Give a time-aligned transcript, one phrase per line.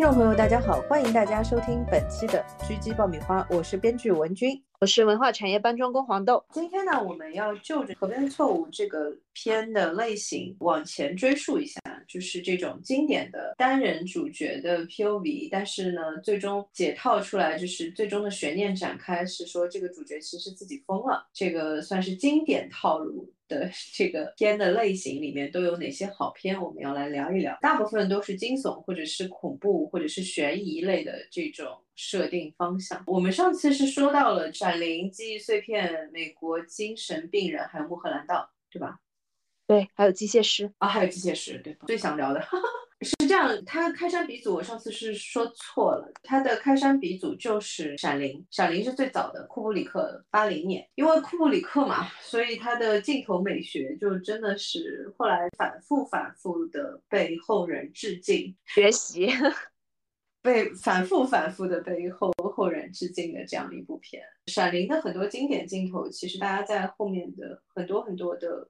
[0.00, 4.58] 位听众朋友，大家好，欢迎大家收听本期的狙击爆米花，我是编剧文君。
[4.80, 6.42] 我是文化产业搬砖工黄豆。
[6.54, 11.78] 今天呢，我们要就着《河边的错误》这个片的类型往前追溯一下，
[12.08, 21.28] 就是这种经典的单人主角的 POV，但是呢，最终解套出来，就是最终的悬念展开是说这个主角其实自己疯了。
[21.34, 26.58] 这个算是经典套路的这个片的类型里面都有哪些好片？
[26.58, 27.58] 我们要来聊一聊。
[27.60, 31.84] 大部分都是惊悚或者是恐怖或者是悬疑类的这种。
[32.02, 39.00] 设定方向，我们上次是说到了《闪灵》《记忆碎片》《美国精神病人》还有《穆赫兰道》，对吧？
[39.66, 42.40] 对，还有《机械师》啊，还有《机械师》，对，最想聊的
[43.04, 43.64] 是这样。
[43.64, 59.30] 它开山鼻祖，我上次是说错了，他的开山鼻祖就是《闪灵》，《闪灵》是最早的，库布里克八零年，因为库布里克嘛，所以他的镜头美学就真的是后来反复反复的被后人致敬学习。
[60.42, 68.66] 被反复反复的被后后人致敬的这样一部片，《闪灵》的很多经典镜头，其实大家在后面的很多很多的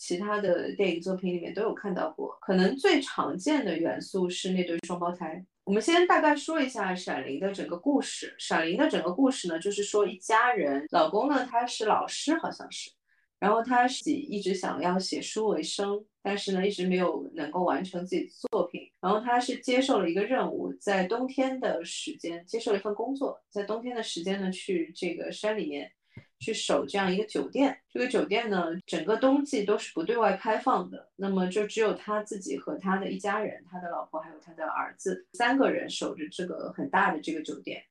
[0.00, 2.34] 其他的电影作品里面都有看到过。
[2.40, 5.44] 可能最常见的元素是那对双胞胎。
[5.64, 8.28] 我们先大概说一下《闪灵》的整个故事。
[8.38, 12.90] 《闪灵》的整个故事呢，就是说一家人，老公呢他是老师，好像是。
[13.38, 18.90] 然后他自己一直想要写书为生，但是呢，一直没有能够完成自己的作品。
[19.00, 25.92] 然后他是接受了一个任务，在冬天的时间接受了一份工作，在冬天的时间呢，去这个山里面
[26.40, 27.78] 去守这样一个酒店。
[27.92, 31.08] 这个酒店呢，整个冬季都是不对外开放的。
[31.16, 37.82] 那么就只有他自己和他的一家人，他的老婆还有他的儿子三个人守着这个很大的这个酒店。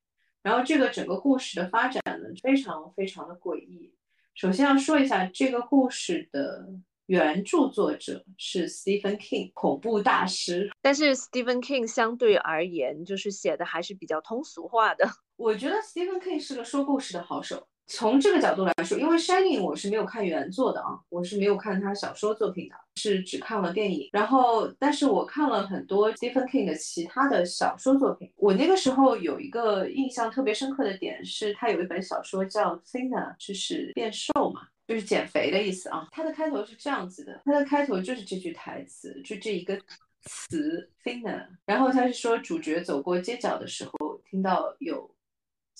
[0.42, 3.94] 然后这个整个故事的发展呢，非常非常的诡异。
[4.36, 6.66] 首先要说一下这个故事的
[7.08, 10.72] 原著作者是 Stephen King，恐怖大师。
[10.82, 15.10] 但是 Stephen King 相对而言，就是写的还是比较通俗化的。
[15.36, 17.68] 我觉得 Stephen King 是个说故事的好手。
[17.92, 24.08] 从这个角度来说，因为《Shining》我是没有看原作的啊，我是没有看他小说作品的，是只看了电影。
[24.14, 28.32] 然后，但是我看了很多 Stephen King 的其他的小说作品。
[28.36, 36.08] 我那个时候有一个印象特别深刻的点是，他有一本小说叫《Thinner》，就是变瘦嘛，就是减肥的意思啊。
[36.12, 39.76] 它的开头是这样子的，它的开头就是这句台词，就这一个
[40.22, 41.48] 词 Thinner。
[41.66, 45.10] 然后他是说，主角走过街角的时候，听到有。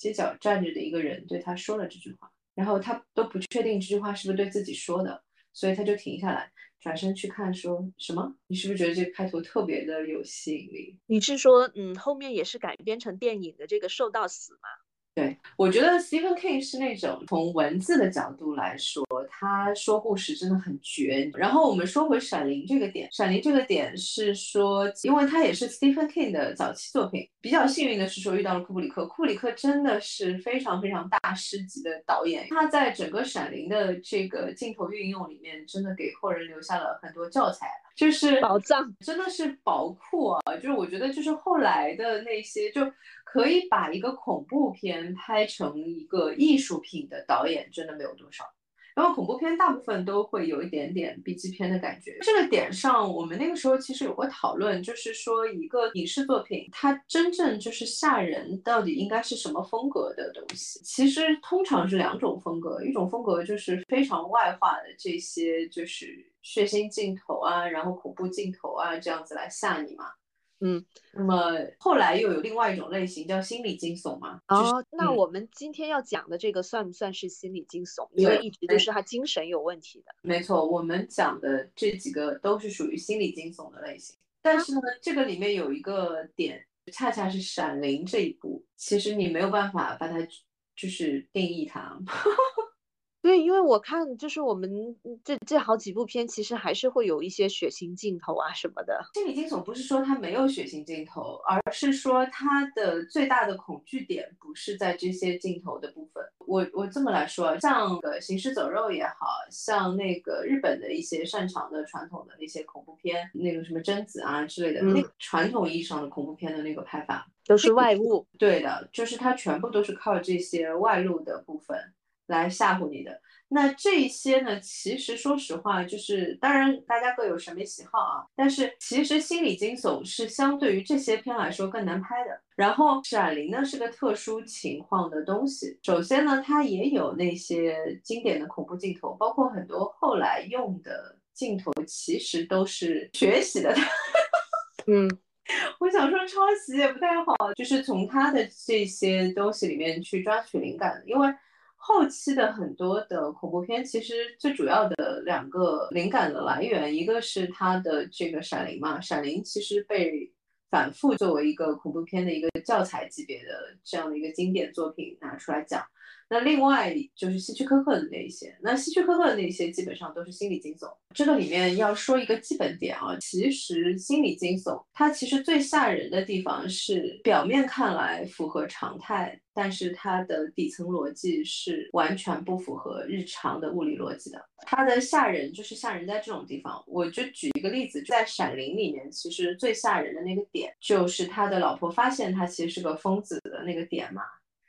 [0.00, 5.22] 街角站着的一个人对他说了这句话，然后他都不确定这句话是不是对自己说的，
[5.52, 6.50] 所以他就停下来，
[6.80, 8.34] 转身去看，说什么？
[8.46, 10.98] 你是不是觉得这个开头特别的有吸引力？
[11.04, 14.68] 你是说，嗯，后面也是改编成电影的这个瘦到死吗？
[15.12, 21.28] 对，我觉得 Stephen King 是那种从文字的角度来说，他说故事真的很绝。
[21.34, 27.28] 然后我们说回《闪灵》这个点，《闪灵》这个点是说，因为它也是 Stephen King 的早期作品。
[27.40, 32.46] 比较幸运的是说遇到了库布里克，库布里克真的是非常非常大师级的导演。
[32.48, 37.66] 他在整个《闪灵》的这个镜头运用里面，真的给后人留下了很多教材，
[37.96, 40.40] 就是宝藏，真的是宝库啊！
[40.56, 42.80] 就是我觉得，就是后来的那些就。
[43.32, 48.44] 可以把一个恐怖片拍成一个艺术品的导演，真的没有多少。
[48.96, 52.18] 然后恐怖片大部分都会有一点点 B 级片的感觉。
[52.22, 60.80] 这个点上，我们那个时候其实有过讨论，就是说一个影视作品，它真正就是吓人，到底应该是什么风格的东西？
[60.82, 70.06] 其实通常是两种风格，一种风格就是非常外化的这些，就是血腥镜头啊，然后恐怖镜头啊，这样子来吓你嘛。
[70.60, 70.84] 嗯，
[71.14, 74.40] 那么后来又有另外一种类型叫心理惊悚嘛？
[74.48, 78.08] 哦，那我们今天要讲的这个算不算是心理惊悚？
[78.14, 80.14] 因为一直都是他精神有问题的。
[80.22, 84.14] 没错，我们讲的这几个都是属于心理惊悚的类型。
[84.42, 90.18] 但是呢，这个里面有一个点，恰恰是《闪灵》这一部，其实你没有办法把它
[90.76, 91.98] 就是定义它。
[93.22, 98.98] 对，因为我看就是我们这这好几部片，其实还是会有一些血腥镜头啊什么的。
[99.14, 106.24] 心理惊悚不是说它没有血腥镜头，而是说它的最大的恐惧点不是在这些镜头的部分。
[106.46, 118.26] 我我这么来说，像个行尸走肉也好像那个日本的一些擅长的传统的那些恐怖片，那个什么贞子啊之类的，那传统意义上的恐怖片的那个拍法都是外物。
[118.38, 121.78] 对的，就是它全部都是靠这些外露的部分。
[122.30, 124.60] 来吓唬你的那这些呢？
[124.60, 128.24] 其实说实话，就是当然大家各有审美喜好啊。
[128.36, 132.40] 但是其实心理惊悚是相对于这些片来说更难拍的。
[132.54, 135.78] 然后《闪灵》呢是个特殊情况的东西。
[135.82, 143.74] 首先呢，它也有那些经典的恐怖镜头，包括很多后来用的镜头，其实都是学习的。
[144.86, 145.10] 嗯。
[145.80, 151.26] 我想说抄袭也不太好，就是从他的这些东西里面去抓取灵感，因为
[151.82, 160.30] 后期的很多的恐怖片，其实最主要的两个灵感的来源，一个是它的这个《闪灵》嘛，《闪灵》其实被
[160.70, 165.82] 反复作为一个恐怖片的一个教材级别的这样的一个经典作品拿出来讲。
[166.32, 170.88] 那另外就是希区柯克的那一些，那希区柯克的那些基本上都是心理惊悚。
[171.12, 184.40] 这个里面要说一个基本点啊，其实心理惊悚它其实最吓人的地方是表面看来符合常态，但是它的底层逻辑是完全不符合日常的物理逻辑的。
[184.58, 194.22] 它的吓人就是吓人在这种地方，我就举一个例子，在《闪灵》里面，其实最吓人的那个点就是他的老婆发现他其实是个疯子的那个点嘛，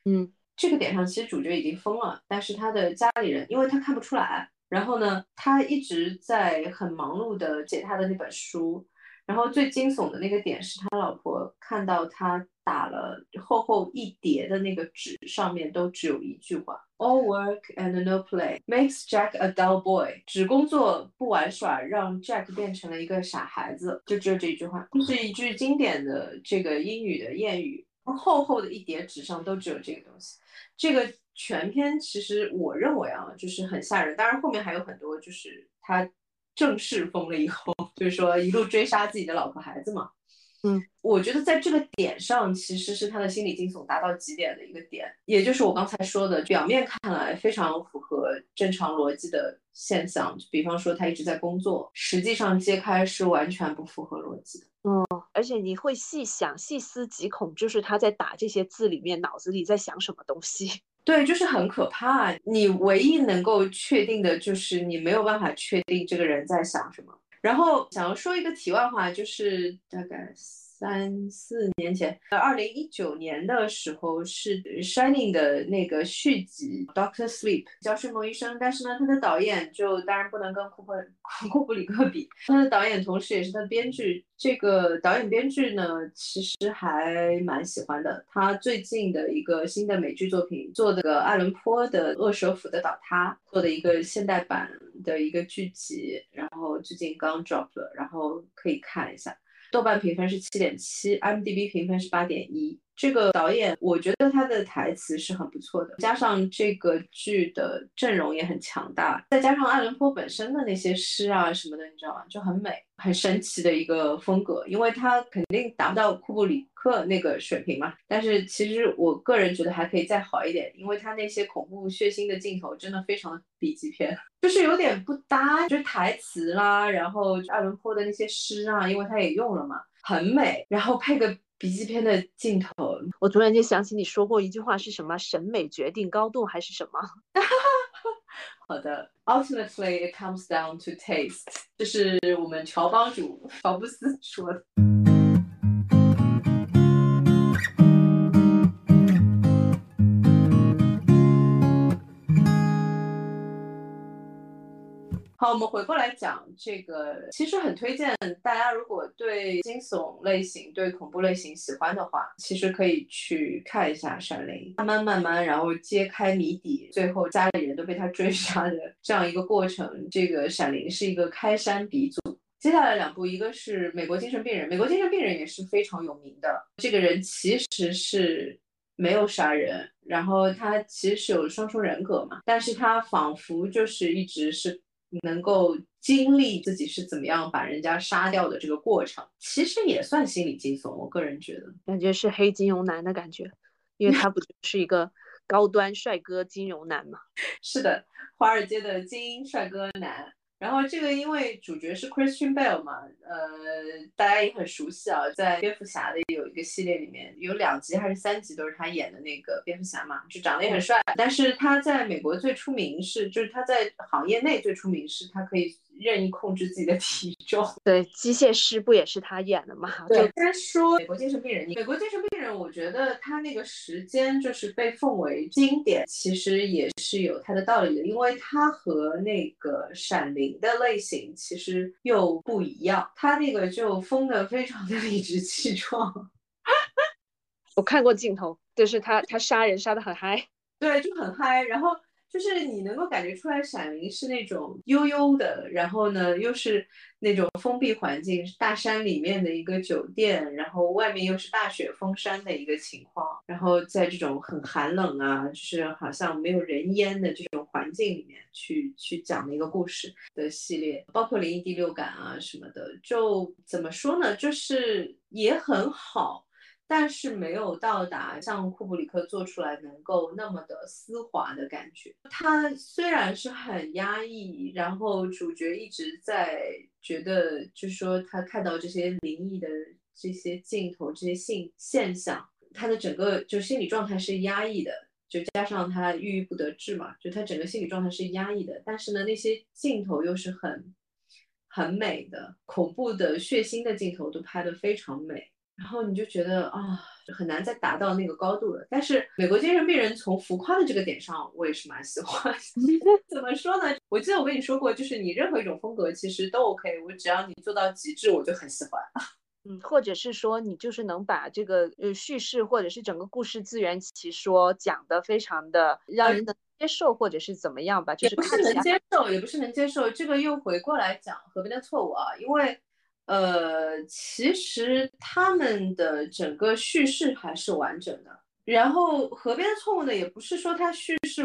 [0.05, 0.33] 嗯。
[0.61, 8.87] 这个点上，其实主角已经疯了，但是他的家里人，因为他看不出来，然后呢，他一直在很忙碌的写他的那本书，
[9.25, 20.21] 然后最惊悚的那个点是他老婆看到他打了厚厚一叠的那个纸，上面都只有一句话：All work and no play makes Jack a dull boy。
[20.27, 27.83] 只工作不玩耍，让 Jack 变成了一个傻孩子，就只有这一句话，这是一句经典的这个英语的谚语。
[28.13, 30.37] 厚厚的一叠纸上都只有这个东西。
[30.77, 34.15] 这个全篇其实我认为啊，就是很吓人。
[34.15, 36.09] 当然后面还有很多，就是他
[36.55, 40.11] 正式疯了以后， 就是说一路追杀自己的老婆孩子嘛。
[40.63, 54.65] 嗯，我觉得在这个点上，其实是他的心理惊悚达到极点的一个点，也就是我刚才说的，表面看来非常符合正常逻辑的现象，比方说他一直在工作，实际上揭开是完全不符合逻辑的。
[54.83, 55.03] 嗯，
[55.33, 60.81] 而且你会细想、细思极恐，就是他在打这些字里面，脑子里在想什么东西？
[61.03, 62.31] 对，就是很可怕。
[62.43, 67.17] 你唯一能够确定的就是你没有办法确定这个人在想什么。
[67.41, 70.33] 然后想要说一个题外话，就是大概。
[70.81, 80.95] 三四年前，呃，二零一九年的时候是《Shining》的那个续集《Doctor Sleep》叫睡梦医生，但是呢，他的导演就当然不能跟库珀
[81.51, 84.25] 库布里克比，他的导演同时也是他的编剧。
[84.35, 88.25] 这个导演编剧呢，其实还蛮喜欢的。
[88.29, 94.67] 他最近的一个新的美剧作品做的个爱伦坡的《恶蛇府的倒塌》做的一个现代版
[95.03, 99.37] 的一个剧集，然后最近刚 drop 了，然后可以看一下。
[99.71, 102.79] 豆瓣评分是七点七，IMDB 评分是八点一。
[103.01, 112.23] 这个导演，我觉得他的台词是很不错的，加上这个剧的阵容也很强大，再加上爱伦坡本身的那些诗啊什么的，你知道吗？
[112.29, 114.63] 就很美，很神奇的一个风格。
[114.67, 131.35] 因为他肯定达不到库布里克那个水平嘛，但是其实我个人觉得还可以再好一点，因为他那些恐怖血腥的镜头真的非常的 B 级片，就是有点不搭，就是台词啦，然后爱伦坡的那些诗啊，因为他也用了嘛，很美，然后配个。
[131.61, 135.15] 笔记片的镜头，我突然间想起你说过一句话是什么？
[135.19, 136.99] 审美决定高度还是什么？
[138.67, 141.43] 好的，Ultimately it comes down to taste，
[141.77, 144.90] 这是我们乔帮主乔布斯说的。
[155.41, 170.07] 好，我们回过来讲这个，其实很推荐大家，如果对惊悚类型、对恐怖类型喜欢的话，其实可以去看一下《闪灵》，慢慢慢慢，然后揭开谜底，最后家里人都被他追杀的这样一个过程。
[170.11, 172.39] 这个《闪灵》是一个开山鼻祖。
[172.59, 176.67] 接下来两部，一个是《美国精神病人》，《美国精神病人》也是非常有名的。
[176.77, 178.59] 这个人其实是
[178.95, 184.79] 没有杀人，然后他其实是有双重人格嘛，但是他仿佛就是一直是。
[185.23, 190.91] 能够经历自己是怎么样把人家杀掉的这个过程，其实也算心理惊悚。
[190.95, 193.51] 我个人觉得，感觉是黑金融男的感觉，
[193.97, 195.11] 因为他不就是一个
[195.47, 197.19] 高端帅哥金融男嘛？
[197.61, 198.05] 是的，
[198.37, 200.33] 华尔街的精英帅哥男。
[200.61, 203.35] 然后这个因为主角是 Christian Bale 嘛，呃，
[204.15, 211.01] 大家也很熟悉啊，在蝙蝠侠的有一个系列里面有两集还是三集都是他演的那个蝙蝠侠嘛，就长得也很帅。
[211.17, 215.75] 但是他在美国最出名是，就是他在行业内最出名是他可以。
[216.01, 219.89] 任意控制自己的体重， 对，机械师不也是他演的吗？
[220.07, 236.29] 对，先说美国精神病人，美国精神病人，我觉得他那个时间就是被奉为经典，其实也是有他的道理的，因为他和那个闪灵的类型其实又不一样，他那个就疯的非常的理直气壮。
[237.75, 240.47] 我看过镜头，就是他他杀人杀的很嗨，
[240.79, 241.89] 对，就很嗨，然后。
[242.31, 246.87] 就是你能够感觉出来，《闪灵》是那种悠悠的，然后呢又是
[247.19, 266.45] 那种封闭环境，大山里面的一个酒店，然后外面又是大雪封山的一个情况，然后在这种很寒冷啊，就是好像没有人烟的这种环境里面去去讲的一个故事的系列，包括《灵异第六感》啊什么的，就怎么说呢，就是也很好。
[266.91, 272.13] 但是没有到达像库布里克做出来能够那么的丝滑的感觉。
[272.29, 276.61] 他虽然是很压抑，然后主角一直在
[277.01, 279.69] 觉得，就是说他看到这些灵异的
[280.13, 284.91] 这些镜头、这些现现象，他的整个就心理状态是压抑的，
[285.29, 288.81] 就加上他郁郁不得志嘛，就他整个心理状态是压抑的。
[288.85, 290.93] 但是呢，那些镜头又是很
[291.69, 295.50] 很美的，恐怖的、血腥的镜头都拍得非常美。
[295.81, 296.99] 然后你就觉得啊，
[297.35, 298.85] 很难再达到那个高度了。
[298.87, 302.53] 但是美国精神病人从浮夸的这个点上，我也是蛮喜欢。
[303.27, 303.97] 怎么说呢？
[304.07, 309.01] 我记得我跟你说过，就是你任何一种风格其实都 OK，我只要你做到极致，我就很喜欢。
[309.67, 318.13] 嗯，或者是说你就是能把这个呃叙事或者是整个故事自圆其说讲得非常的让人能接受，或者是怎么样吧？
[318.13, 320.11] 就是不是能接受，也不是能接受。
[320.11, 322.79] 这个又回过来讲河边的错误啊，因为。
[323.31, 328.39] 呃，其实他们的整个叙事还是完整的。
[328.65, 331.43] 然后河边的错误呢，也不是说它叙事，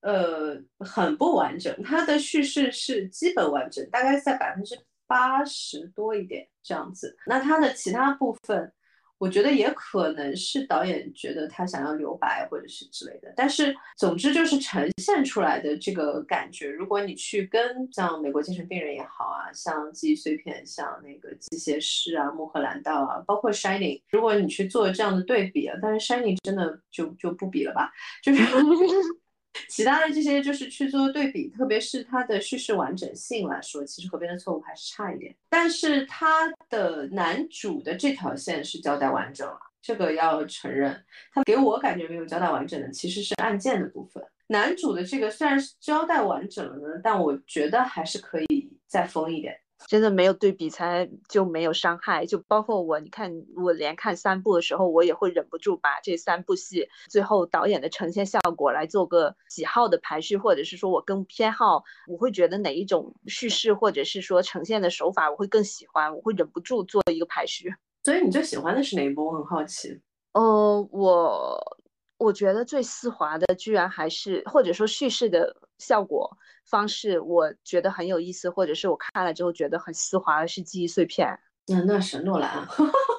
[0.00, 7.16] 呃，很不完整，它的叙事是基本完整，大概在百分之八十多一点这样子。
[7.26, 8.70] 那它的其他部分。
[9.18, 27.90] 我觉得也可能是导演觉得他想要留白或者是之类的，但是总之就是呈现出来的这个感觉，如果你去跟像美国精神病人也好啊，像记忆碎片，像那个机械师啊、穆赫兰道啊，包括 Shining，如果你去做这样的对比啊，但是 Shining 真的就就不比了吧，
[28.22, 28.42] 就是。
[29.68, 35.34] 其他的这些就是去做对比，特别是它的叙事完整性来说，其实《河边的错误》还是差一点。
[35.48, 41.04] 但是它的男主的这条线是交代完整了，这个要承认。
[41.32, 44.22] 他给我感觉没有交代完整的，其实是案件的部分。
[44.48, 49.58] 男主的这个虽然是交代完整了呢，但我觉得还是可以再疯一点。
[49.86, 67.72] 真的没有对比才就没有伤害，就包括我，你看我连看三部的时候，我也会忍不住把这三部戏最后导演的呈现效果来做个喜好的排序，或者是说我更偏好，我会觉得哪一种叙事或者是说呈现的手法我会更喜欢，我会忍不住做一个排序。
[68.02, 69.26] 所以你最喜欢的是哪一部？
[69.26, 70.00] 我很好奇。
[70.32, 71.80] 呃，我
[72.18, 76.36] 我觉得最丝滑的居然还是或者说叙事的效果。
[76.64, 81.38] 方式我觉得很有意思，或者是我看了之后觉得很丝滑的是记忆碎片。
[81.68, 82.66] 那那是诺兰。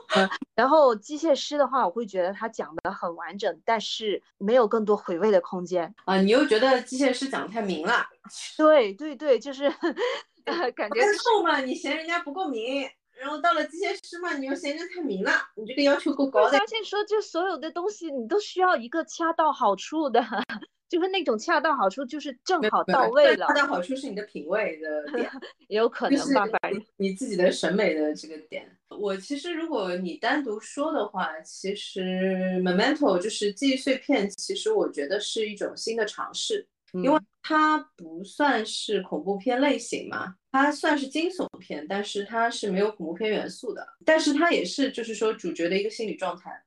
[0.56, 6.18] 然后机械师的话，我会觉得他讲的很完整，但是没有更多回味的空间啊。
[6.18, 8.06] 你又觉得机械师讲的太明了？
[8.58, 9.70] 对对对，就是
[10.76, 16.42] 感觉瘦嘛，你嫌人家不够明，然后到了机械师嘛，你又嫌人家太明了，你这个要求够高。
[16.44, 20.26] 我发现说，就所有的东西你都需要一个恰到好处的。
[20.89, 23.48] 就是那种恰到好处，就是正好到位了。
[23.48, 25.29] 恰到好处是你的品味的 点，
[25.67, 28.65] 也有可能吧，反正你自己的审美的这个点。
[28.89, 46.63] 我其实如果你单独说的话，其实 Memento 就是记忆碎片，其实我觉得是一种新的尝试，因为它不算是恐怖片类型嘛，它算是惊悚片，但是它是没有恐怖片元素的，但是它也是就是说主角的一个心理状态。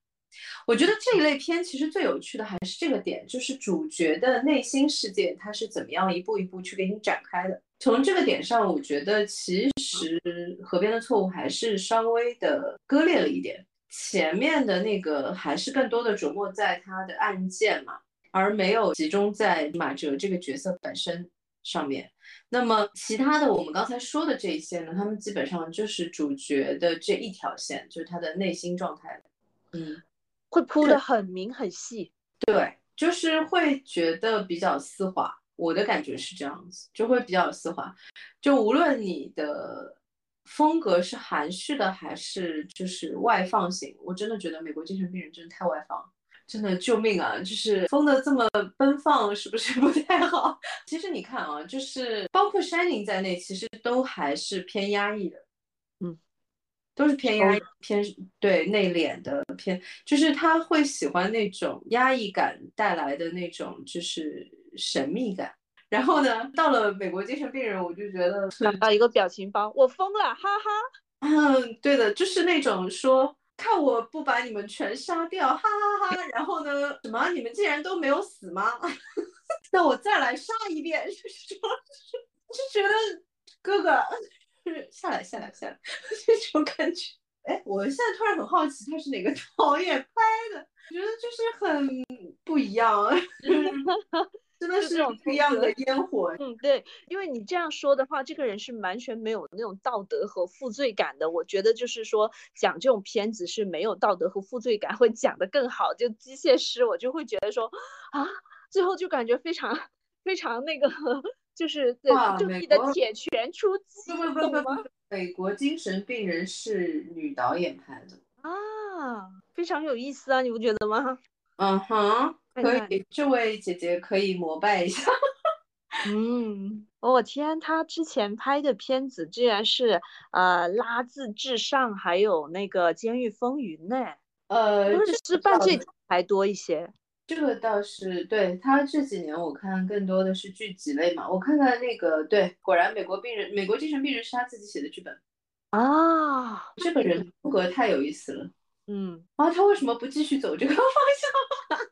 [0.67, 7.61] 我觉得这一类片其实最有趣的还是这个点，就是主角的内心世界，他是怎么样一步一步去给你展开的。
[7.79, 10.21] 从这个点上，我觉得其实
[10.63, 17.95] 《河边的错误》还是稍微的割裂了一点，前面的那个还是更多的琢磨在他的案件嘛，
[18.33, 21.31] 而没有集中在马哲这个角色本身
[21.63, 22.11] 上面。
[22.51, 29.23] 那么其他的我们刚才说的这一些呢，他们基本上就是主角的这一条线，就是他的内心状态。
[29.73, 30.03] 嗯。
[30.51, 35.35] 会铺的很明很细，对，就是会觉得比较丝滑。
[35.57, 37.95] 我的感觉是这样子，就会比较丝滑。
[38.41, 39.95] 就无论你的
[40.45, 46.03] 风格是含蓄的还是就是外放型，我真的觉得美国精神病人真的太外放，
[46.47, 47.39] 真的救命啊！
[47.39, 50.59] 就是疯的这么奔放，是不是 不太好？
[50.87, 55.37] 其实你看啊，就是包括 Shining 在内，其实都还是偏压抑的。
[57.01, 58.05] 都是偏压抑偏
[58.39, 65.51] 对内敛的偏，就是他会喜欢那种压抑感带来的那种就是神秘感。
[65.89, 68.47] 然后呢，到了美国精神病人，我就觉得
[68.81, 70.71] 啊一个表情包，我疯了，哈哈。
[71.21, 76.29] 嗯，对的，就是那种说看我不把你们全杀掉，哈哈哈。
[76.35, 78.75] 然后呢，什么你们竟然都没有死吗？
[79.73, 81.59] 那我再来杀一遍， 就是说，
[82.53, 82.95] 就觉得
[83.63, 83.99] 哥哥，
[84.71, 85.77] 就是下来下来下来，
[86.25, 87.03] 这种感觉。
[87.43, 90.23] 哎，我现在突然很好奇，他是哪个导演拍
[90.55, 90.61] 的？
[90.91, 91.89] 我觉得就是很
[92.45, 93.11] 不一样，
[94.61, 96.37] 真的是种不一样的烟火。
[96.39, 101.31] 嗯，对，因为你这样说的话，这个人是完全没有那种道德和负罪感的。
[101.31, 105.95] 我觉得就是说，讲这种片子是没有道德和负罪感，会讲得更好。
[105.95, 107.67] 就机械师，我就会觉得说，
[108.13, 108.29] 啊，
[108.71, 109.77] 最后就感觉非常
[110.23, 110.89] 非常那个，
[111.61, 114.89] 就是对正义的铁拳出击，不不不不。
[115.11, 121.19] 美国精神病人是女导演拍的啊，非常有意思啊，你不觉得吗？
[121.59, 125.13] 嗯哼，可以，这位姐姐可以膜拜一下。
[126.09, 130.01] 嗯，我天，她之前拍的片子居然是
[130.33, 134.15] 呃《拉字至上》，还有那个《监狱风云》呢。
[134.49, 134.95] 呃，
[135.27, 136.91] 是犯罪还多一些。
[137.31, 141.31] 这个倒是对他这几年，我看更多的是剧集类嘛。
[141.31, 145.17] 我看看那个，对，果然美国病人，美国精神病人是他自己写的剧本
[145.71, 146.61] 啊。
[146.79, 148.51] 这个人风格太有意思了，
[148.89, 150.85] 嗯，啊，他为什么不继续走这个方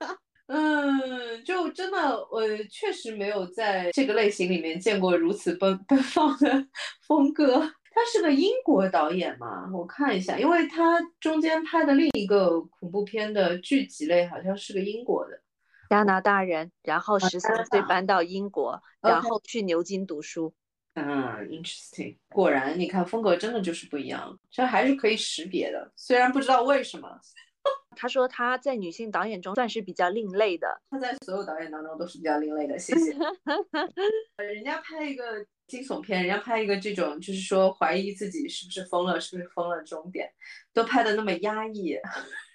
[0.09, 0.19] 向？
[0.51, 6.67] 嗯，就真的，我确实没有在这个类型里面见过如此奔奔放的
[7.07, 7.71] 风格。
[7.91, 9.69] 他是个英国导演嘛？
[9.73, 15.41] 我看一下，因为他中间拍的另一个恐怖片的剧集类好像是个英国的
[15.91, 20.53] 加拿大人，然后十三岁搬到英国，然后去牛津读书。
[20.95, 22.17] 嗯，interesting。
[22.29, 27.19] 果然，你看风格真的就是不一样，这还是可以识别的，虽然不知道为什么。
[27.97, 32.79] 他说他在女性导演中算是比较另类的，他在所有导演当中都是比较另类的。
[32.79, 33.13] 谢谢。
[34.39, 35.25] 人家拍一个。
[35.69, 40.29] 惊悚片，人家拍一个这种，就是说怀疑自己是不是疯了，是不是疯了终点，
[40.73, 41.95] 都拍的那么压抑，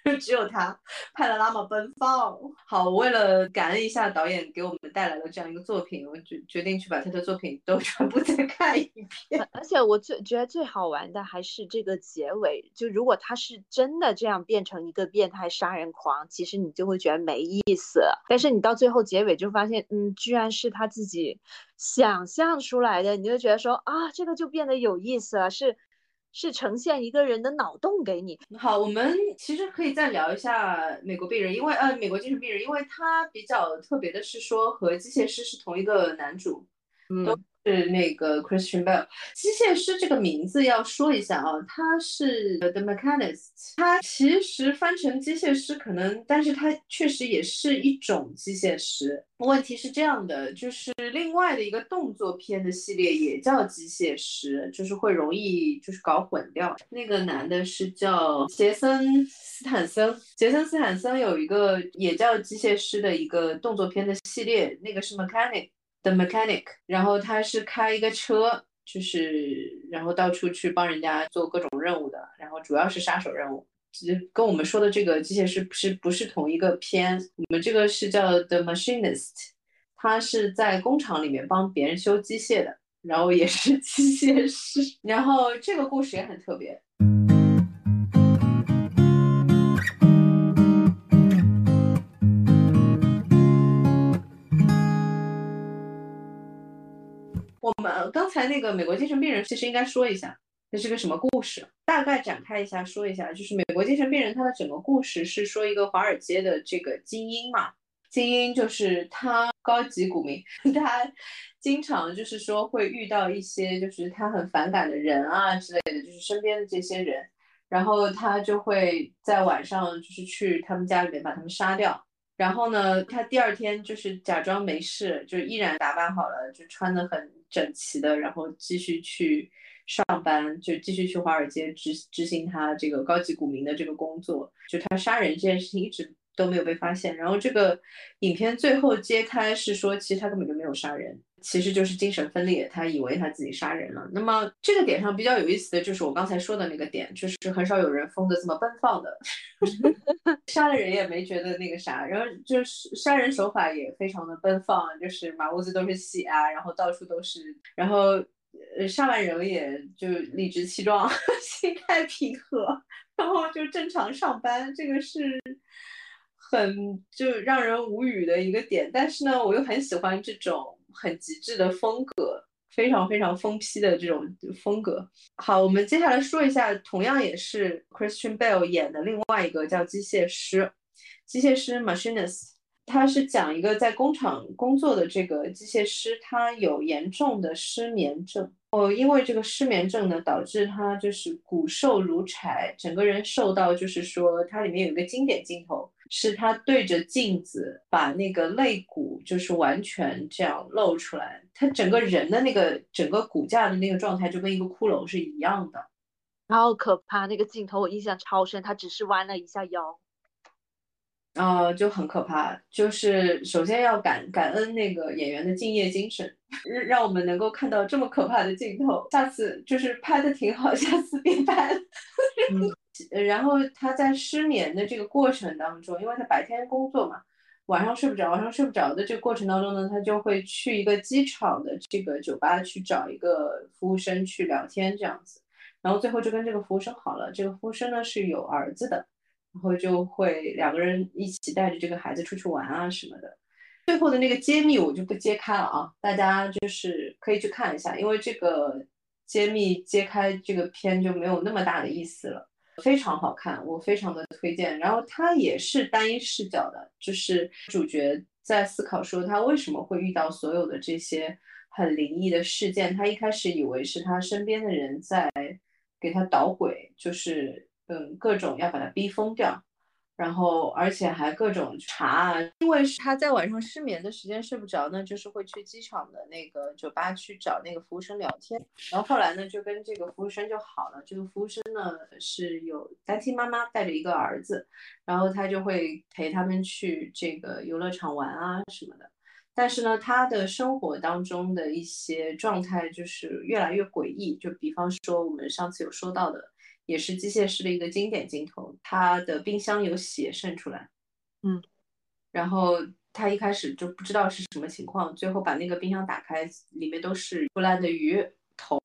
[0.20, 0.78] 只有他
[1.14, 2.38] 拍的那么奔放。
[2.66, 8.84] 好，为了感恩一下导演给我们带来的这样一个作品，我决决定去把他的作品都 全部再看一
[9.28, 9.48] 遍。
[9.52, 18.02] 而且我最觉得最好玩的还是这个结尾，就如果他是真的这样变成一个变态杀人狂，其实你就会觉得没意思。
[18.28, 21.40] 但是你到最后结尾就发现，嗯，居然是他自己
[21.78, 25.76] 想象出来的，你就觉得说啊，这个就变得有意思了，是。
[26.34, 28.38] 是呈现一个人的脑洞给你。
[28.58, 36.66] 好，我们其实可以再聊一下美国病人，因为呃，美国精神病人，因为他比较特别的是说和机械师是同一个男主，
[37.24, 37.34] 都。
[37.64, 49.24] 是那个 Christian Bale，机械师这个名字要说一下啊，他是 The Mechanist，他其实翻成机械师可能，但是他确实也是一种机械师。
[49.38, 56.74] 问题是这样的，就是另外的一个动作片的系列也叫机械师，就是会容易就是搞混掉。
[56.90, 65.70] 那个男的是叫杰森斯坦森，杰森斯坦森有一个也叫机械师的一个动作片的系列，那个是 Mechanic。
[66.04, 73.66] The mechanic，然后他是开一个车，就是然后到处去帮人家做各种任务的，然后主要是杀手任务。
[73.90, 79.30] 其实跟我们说的这个机械师不是不是同一个片，我们这个是叫 The Machinist，
[79.96, 86.82] 他是在工厂里面帮别人修机械的，然后也是 机械师，然后这个故事也很特别。
[97.76, 100.38] 我们刚才那个美国精神病人，其实应该说一下，
[100.70, 101.66] 这是个什么故事？
[101.84, 107.72] 大概展开一下说一下，就是美国精神病人他的整个故事是说一个华尔街的这个精英嘛，
[108.10, 110.42] 精英就是他高级股民，
[110.74, 111.10] 他
[111.60, 117.22] 经常就是说会遇到一些就是他很反感的人啊之类的，就是身边的这些人，
[117.68, 122.06] 然后他就会在晚上就是去他们家里面把他们杀掉。
[122.36, 129.50] 然后呢，他第二天就是假装没事，就依然打扮好了，就穿的很整齐的，然后继续去
[129.86, 134.52] 上班，就继续去华尔街执执行他这个高级股民的这个工作。
[134.68, 137.16] 就他杀人这件事情一直都没有被发现。
[137.16, 137.78] 然后这个
[138.20, 141.20] 影片最后揭开是说，其实他根本就没有杀人。
[141.46, 144.08] 其实就是精神分裂，他以为他自己杀人了。
[144.12, 149.18] 那么这个点上比较有意思的就是我刚才说的那个点，就是很少有人疯的这么奔放的，
[150.48, 157.40] 杀了人也没觉得那个啥，然后就是杀人手法也非常的奔放，就是满屋子都是血啊，然后到处都是，
[157.76, 158.12] 然后
[158.78, 161.06] 呃杀完人也就理直气壮，
[161.44, 162.66] 心态平和，
[163.16, 165.20] 然后就正常上班，这个是
[166.54, 168.90] 很就让人无语的一个点。
[168.92, 170.78] 但是呢，我又很喜欢这种。
[170.96, 172.40] 很极致的风格，
[172.70, 174.24] 非常非常疯批的这种
[174.62, 175.10] 风格。
[175.38, 180.70] 好，我们接下来说一下，同样也是 Christian Bale 演的另外一个叫机械师，
[181.26, 182.52] 机械师 Machinist。
[182.86, 188.54] 他是讲一个在工厂工作的这个机械师，他有严重的失眠症。
[188.74, 205.78] 哦，因为这个失眠症呢，导致他就是骨瘦如柴，整个人瘦到就是说，它里面有一个经典镜头，是他对着镜子把那个肋骨就是完全这样露出来，他整个人的那个整个骨架的那个状态就跟一个骷髅是一样的，
[206.48, 207.26] 好可怕！
[207.26, 210.00] 那个镜头我印象超深，他只是弯了一下腰。
[211.34, 212.60] 呃，就很可怕。
[212.70, 216.32] 就是首先要感感恩那个演员的敬业精神，
[216.86, 219.06] 让我们能够看到这么可怕的镜头。
[219.10, 221.80] 下次就是拍的挺好，下次别拍了。
[223.26, 227.20] 然后他在失眠的这个过程当中，因为他白天工作嘛，
[227.66, 235.40] 晚上睡不着，晚上睡不着的这个过程当中呢，他就会去一个机场的这个酒吧去找一个服务生去聊天这样子，
[235.82, 237.32] 然后最后就跟这个服务生好了。
[237.32, 239.04] 这个服务生呢是有儿子的。
[239.54, 243.38] 然后就会两个人一起带着这个孩子出去玩啊什么的，
[243.86, 248.84] 最后的那个揭秘我就不揭开了啊，大家就是可以去看一下，因为这个
[249.26, 252.50] 揭秘揭开这个片就没有那么大的意思了，
[252.82, 254.76] 非常好看，我非常的推荐。
[254.80, 261.38] 然后它也是单一视角的，就是主角在思考说他为什么会遇到所有的这些
[261.68, 265.30] 很灵异的事件，他一开始以为是他身边的人在
[266.00, 267.63] 给他捣鬼，就是。
[267.86, 269.62] 嗯，各种要把他逼疯掉，
[270.16, 281.02] 然后而且还各种查啊，因为他在晚上失眠的时间睡不着呢，就是会去机场的那个酒吧去找那个服务生聊天，然后后来呢就跟这个服务生就好了。
[281.04, 284.66] 这个服务生呢是有单亲妈妈带着一个儿子，
[285.04, 289.10] 然后他就会陪他们去这个游乐场玩啊什么的。
[289.52, 296.53] 但是呢，他的生活当中的一些状态就是越来越诡异，就比方说我们上次有说到的。
[296.86, 300.88] 也是机械师的一个经典镜头，他的冰箱有血渗出来，
[301.42, 301.62] 嗯，
[302.30, 302.76] 然后
[303.12, 308.22] 他一开始就不知道是什么情况，最后把那个冰箱打开，里面都是腐烂的鱼
[308.56, 308.78] 头，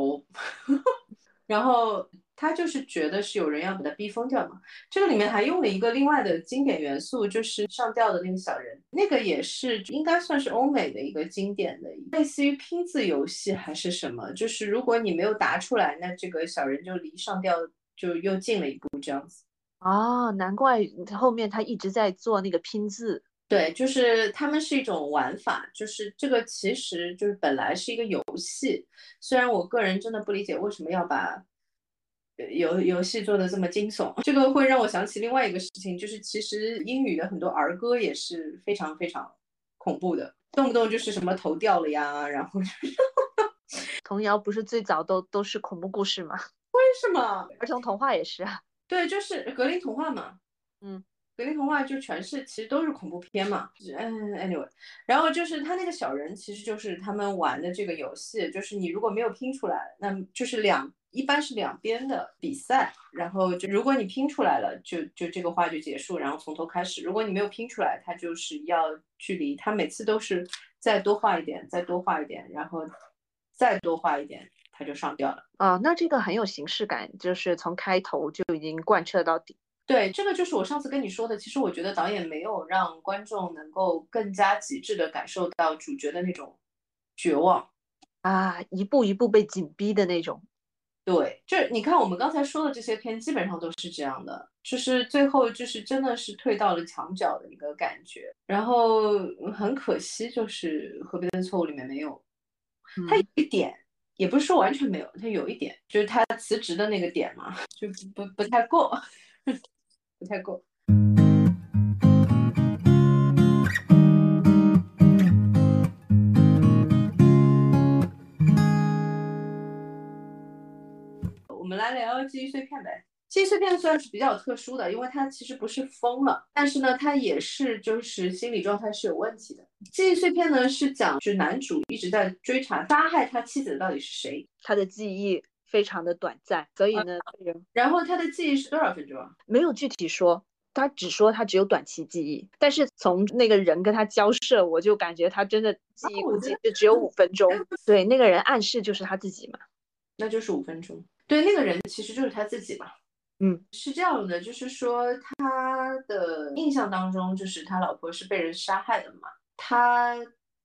[1.46, 4.62] 然后他就是觉得是有人要把他逼疯掉嘛。
[4.90, 17.54] 这个里面还用了一个另外的经典元素，就是上吊的那个小人，那个也是应该算是欧美的一个经典的，类似于拼字游戏还是什么，就是如果你没有答出来，那这个小人就离上吊。
[18.00, 19.44] 就又进了一步这样子
[19.80, 20.80] 哦，难怪
[21.18, 23.24] 后面他一直在做那个拼字。
[23.50, 28.88] 对，就是他们是一种玩法，就是这个其实就是本来是一个游戏。
[29.20, 31.44] 虽然我个人真的不理解为什么要把
[32.52, 39.30] 游游戏做的这么惊悚，这个会让我想起另外一个事情，就是其实英语的很多儿歌也是非常非常
[39.78, 42.96] 恐怖的，动不动就是什么头掉了呀，然后就是
[44.06, 46.38] 童谣不是最早都都是恐怖故事吗？
[46.90, 48.60] 为什么儿童童话也是啊？
[48.88, 50.40] 对，就是格林童话嘛。
[50.82, 51.04] 嗯，
[51.38, 53.70] 格林童话就全是其实都是恐怖片嘛。
[53.96, 54.68] 嗯，anyway，
[55.06, 67.04] 然后就是他那个小人，其实就是他们玩的这个游戏，就是你如果没有拼出来，那就是两一般是两边的比赛，然后就如果你拼出来了，就就这个话就结束，然后从头开始。
[67.04, 68.86] 如果你没有拼出来，他就是要
[69.20, 70.48] 距离，他每次都是
[70.80, 72.84] 再多画一点，再多画一点，然后
[73.54, 74.50] 再多画一点。
[74.80, 79.58] 他就上吊了啊，那这个很有形式感，就是从开头就已经贯彻到底。
[79.86, 81.36] 对，这个就是我上次跟你说的。
[81.36, 86.58] 其实我觉得导演没有让观众能够更加极致的感受到主角的那种
[87.18, 87.68] 绝望
[88.22, 90.42] 啊，一步一步被紧逼的那种。
[91.04, 98.34] 对，就是你看我们刚才说的这些片，基本上都是这样的，就是最后就是真的是退到了墙角的一个感觉。
[98.46, 99.18] 然后
[99.54, 102.24] 很可惜，就是《河边的错误》里面没有，
[103.10, 103.76] 它有一点。
[104.20, 108.92] 也不是说完全没有，他有一点，就是他辞职的那个点嘛，就不不太够，
[110.20, 110.62] 不太够。
[121.48, 123.06] 我们来聊记忆碎片呗。
[123.30, 129.64] 记忆碎片算是比较特殊的，因为他其实不是疯了，但是呢，他也是就是心理状态是有问题的。
[129.92, 137.20] 记忆碎片呢是讲，就男主一直在追查杀害他妻子的到底是谁，他的记忆非常的短暂，所以呢，
[137.72, 139.18] 然后他的记忆是多少分钟？
[139.46, 147.48] 没有具体说，他只说他只有短期记忆，但是从那个人跟他交涉，我就感觉他真的记忆估计就只有五分钟。
[147.86, 149.60] 对，那个人暗示就是他自己嘛，
[150.18, 151.06] 那就是五分钟。
[151.28, 152.88] 对，那个人其实就是他自己嘛。
[153.40, 160.16] 嗯，是这样的，就是说他的印象当中，就是他老婆是被人杀害的嘛，他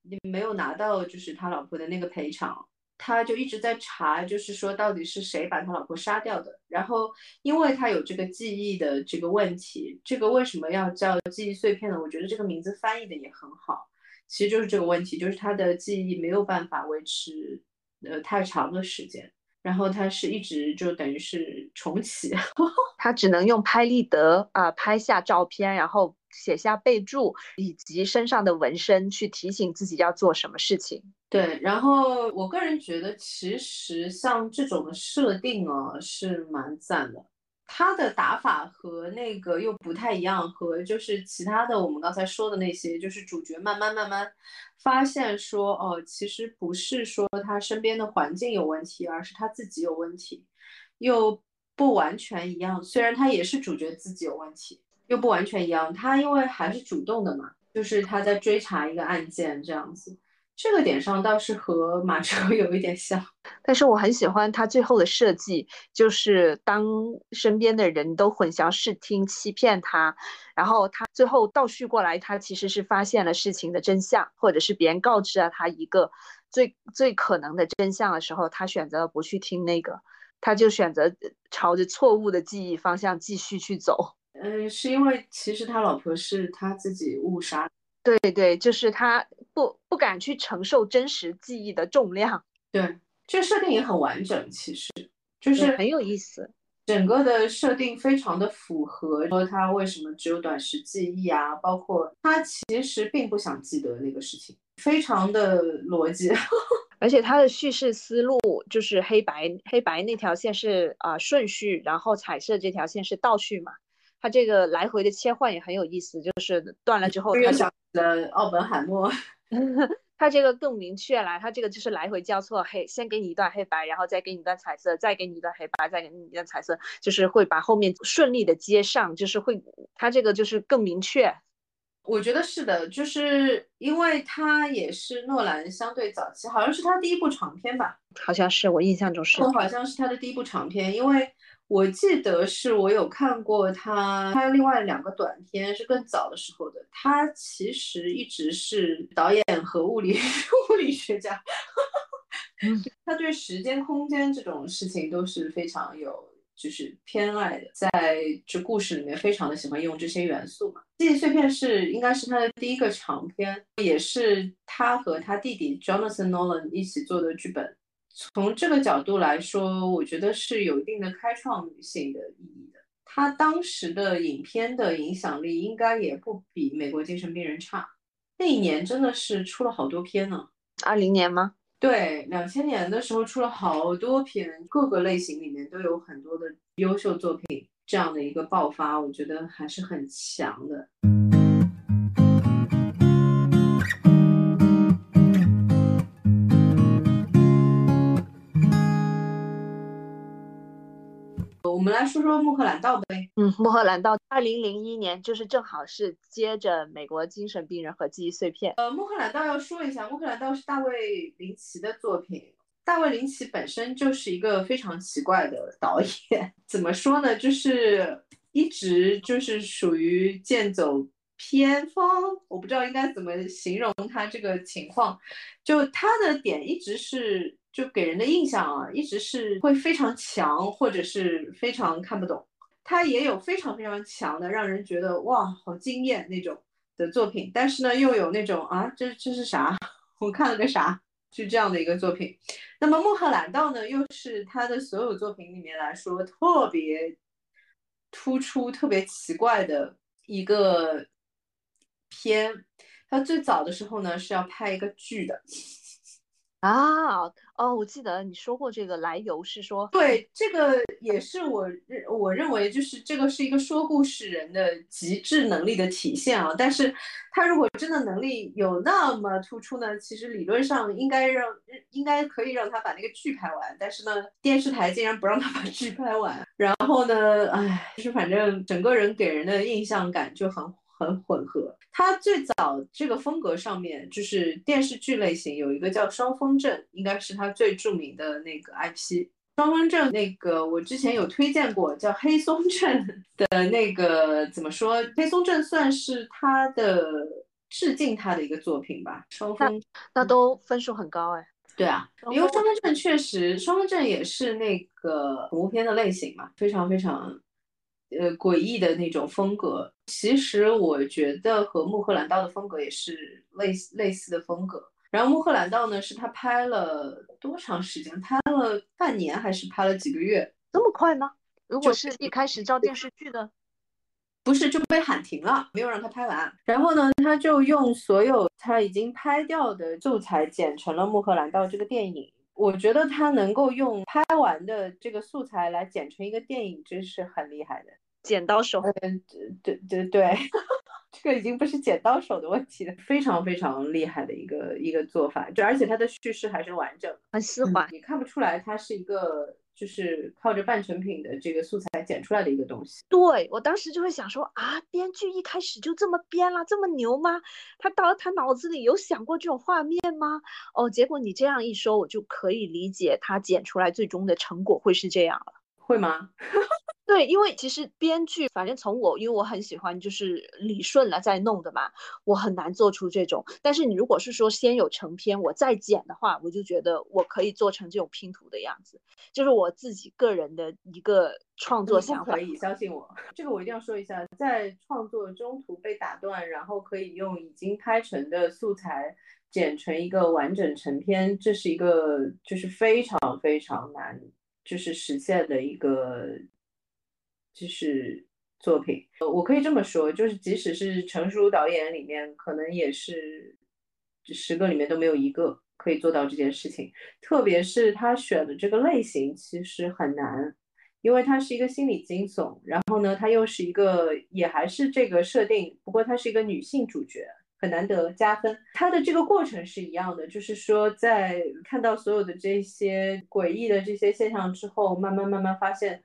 [0.02, 6.58] 也没有拿到就是他老婆的那个赔偿，他就一直在查，就是说到底是谁把他老婆杀掉的。
[6.66, 7.08] 然后，
[7.42, 12.00] 因为他有这个记忆的这个问题，这个为什么要叫记忆碎片呢？
[12.00, 13.88] 我觉得这个名字翻译的也很好，
[14.26, 17.62] 其实就是这个问题，就是他的记忆没有办法维持
[18.04, 19.32] 呃太长的时间，
[19.64, 22.30] 然后他是一直就等于是重启，
[22.96, 26.14] 他只能用拍立得啊拍下照片，然后。
[26.36, 31.00] 写下备注以及身上的纹身，去提醒自己要做什么事情。
[31.30, 37.24] 对，然后我个人觉得，其实像这种的设定啊，是蛮赞的。
[37.66, 44.32] 他的打法和那个又不太一样，和就是其他的我们刚才说的那些，就是主角慢慢慢慢
[44.82, 50.44] 发现说，哦，其实不是说他身边的环境有问题，而是他自己有问题，
[50.98, 51.42] 又
[51.74, 52.82] 不完全一样。
[52.82, 54.80] 虽然他也是主角自己有问题。
[55.06, 60.16] 又不完全一样，他因为还是主动的嘛，就是他在追查一个案件这样子，
[60.56, 63.24] 这个点上倒是和马车 有一点像。
[63.62, 66.84] 但是我很喜欢他最后的设计，就是当
[67.32, 70.16] 身边的人都混淆视听、欺骗他，
[70.54, 76.10] 然后他最后倒叙过来，他其实是发现了事情的真相，或者是别人告知了他一个
[76.50, 80.00] 最最可能的真相的时候，他选择了不去听那个，
[80.40, 81.12] 他就选择
[81.50, 84.14] 朝着错误的记忆方向继续去走。
[84.40, 87.68] 嗯，是因为其实他老婆是他自己误杀，
[88.04, 92.44] 对对，就是他不不敢去承受真实记忆的重量。
[92.70, 94.92] 对，这设定也很完整，其实
[95.40, 96.50] 就是很有意思，
[96.86, 106.30] 整个的设定非常的符合说他为什么只有短时记忆啊，包括他其实并不想记得那个事情，非常的逻辑，
[107.00, 108.38] 而且他的叙事思路
[108.68, 113.72] 就是黑白黑白那条线是啊顺序，然后彩色这条线是倒叙嘛。
[114.24, 119.12] 他这个来回的切换也很有意思，就是断了之后，他想的奥本海默，
[120.16, 129.62] 他这个更明确了，他这个就是来回交错，黑先给你一段黑白，然后再给你一段彩色，再给你一段黑白，再给你一段彩色，就是会把后面顺利的接上，就是会，
[129.94, 131.30] 他这个就是更明确。
[132.04, 137.98] 我觉得是的，就是因为他也是诺兰相对早期，好像是他第一部长片吧？
[138.24, 141.32] 好像是我印象中是，好像是他的第一部长片，因为。
[141.66, 146.78] 我记得是我有看过他，他另外两个短片是更早的时候的。
[146.92, 150.12] 他其实一直是导演和物理
[150.68, 151.42] 物理学家，
[153.06, 156.12] 他对时间、空间这种事情都是非常有
[156.56, 157.90] 就是偏爱的，在
[158.46, 160.82] 这故事里面非常的喜欢用这些元素嘛。
[160.98, 167.76] 记忆碎片是应该是他的第一个长篇，也是他和他弟弟 Jonathan Nolan 一起做的剧本。
[168.08, 172.78] 从这个角度来说，我觉得是有一定的开创性的意义的。
[173.04, 177.88] 他当时的影片的影响力应该也不比《美国精神病人》差。
[178.38, 180.48] 那一年真的是出了好多片呢。
[180.84, 181.54] 二零年吗？
[181.84, 190.88] 对，两千年的时候出了好多片，各个类型里面都有很多的优秀作品，这样的一个爆发，我觉得还是很强的。
[201.84, 203.28] 们来说说《穆赫兰道》呗。
[203.36, 208.72] 嗯，《穆赫兰道》二零零一年，就是正好是接着《美国精神病人和记忆碎片》。
[208.78, 212.42] 呃，《穆赫兰道》要说一下，《穆赫兰道》是大卫林奇的作品。
[212.84, 217.36] 大卫林奇本身就是一个非常奇怪的导演，怎么说呢？
[217.36, 218.18] 就是
[218.52, 222.04] 一直就是属于剑走偏锋，
[222.48, 225.18] 我不知道应该怎么形容他这个情况。
[225.62, 227.58] 就他的点一直是。
[227.74, 232.46] 就给人的印象啊，一直是会非常强，或者是非常看不懂。
[232.84, 236.56] 他也有非常非常强的，让人觉得哇，好惊艳那种
[236.96, 237.50] 的作品。
[237.52, 239.76] 但是呢，又有那种啊，这这是啥？
[240.20, 241.00] 我看了个啥？
[241.32, 242.38] 就这样的一个作品。
[242.78, 247.16] 那么《穆赫兰道》呢，又是他的所有作品里面来说特别
[248.12, 251.04] 突出、特别奇怪的一个
[252.08, 252.64] 片。
[253.10, 255.42] 他最早的时候呢，是要拍一个剧的。
[256.64, 266.54] 啊哦，我记得你说过这个来由是说，对，这个也是我认我认为就是这个是一个说故事人的极致能力的体现啊。
[266.56, 266.92] 但是
[267.32, 271.46] 他如果真的能力有那么突出呢，其实理论上应该让
[271.90, 273.76] 应该可以让他把那个剧拍完。
[273.78, 280.64] 但是呢，电视台竟然不让他把剧拍完，然后呢，哎，就是反正整个人给人的印象感就很。
[280.98, 289.28] 很混合，它最早这个风格上面就是电视剧类型，有一个叫《双峰镇》，应该是它最著名的那个 IP。
[289.56, 293.06] 双峰镇那个我之前有推荐过，叫《黑松镇》
[293.48, 295.00] 的那个怎么说？
[295.16, 297.04] 《黑松镇》算是他的
[297.70, 299.24] 致敬他的一个作品吧。
[299.30, 299.80] 双峰
[300.12, 301.46] 那都分数很高哎。
[301.76, 307.36] 对啊，因为双峰镇确实，双峰镇也是那个恐怖片的类型嘛，非常非常
[308.18, 309.92] 呃诡异的那种风格。
[310.06, 314.82] 其实我觉得和穆赫兰道的风格也是类类似的风格。
[315.10, 318.20] 然后穆赫兰道呢，是他拍了多长时间？
[318.20, 320.52] 拍了半年还是拍了几个月？
[320.72, 321.32] 这么快吗？
[321.66, 323.50] 如果是一开始照电视剧的。
[324.42, 326.52] 不是就被喊停了，没有让他拍完。
[326.66, 332.30] 然后呢，他就用所有他已经拍掉的素材剪成了《穆赫兰道》这个电影。
[332.52, 337.92] 我觉得他能够用拍完的这个素材来剪成一个电影，真是很厉害的。
[338.24, 339.22] 剪刀手，嗯，
[339.62, 340.36] 对对对，
[341.12, 345.48] 这个已经不是剪刀手的问题了，非常非常厉害的一个一个做法。
[345.50, 349.56] 就而且它的叙事还是完整，很丝滑，你看不出来它是一个。
[349.76, 353.02] 就是靠着半成品的这个素材剪出来的一个东西。
[353.08, 357.40] 对我当时就会想说啊，编剧一开始就这么编了，这么牛吗？
[357.80, 360.42] 他到他脑子里有想过这种画面吗？
[360.76, 365.52] 哦，结果你这样一说，我就可以理解他剪出来最终的成果会是这样了。
[365.86, 366.30] 会吗？
[367.06, 371.90] 对，因为其实编剧，反正从我，因为我很喜欢就是理顺了再弄的嘛，
[372.24, 373.44] 我很难做出这种。
[373.60, 378.98] 但是你如果是说先有成片，我再剪的话，我就觉得我可以做成这种拼图的样子，
[379.34, 382.32] 就是我自己个人的一个创作想法。
[382.32, 389.14] 可以相信我， 这个我一定要说一下，在创作中途被打断，然后可以用已经拍成的素材
[389.50, 394.18] 剪成一个完整成片，这是一个就是非常非常难。
[394.64, 396.38] 就是实现的一个，
[397.52, 398.26] 就是
[398.58, 399.06] 作品。
[399.20, 403.56] 我可以这么说，就是即使是成熟导演里面，可能也是
[404.24, 406.90] 十个里面都没有一个可以做到这件事情。
[407.20, 410.56] 特别是他选的这个类型，其实很难，
[411.02, 417.26] 因为它是一个心理惊悚，然后呢，它又是一个也还是这个设定，不过它是一个女性主角。
[417.58, 426.02] 很难得加分，它的这个过程是一样的，就是说在看到所有的这些诡异的这些现象之后，慢慢慢慢发现，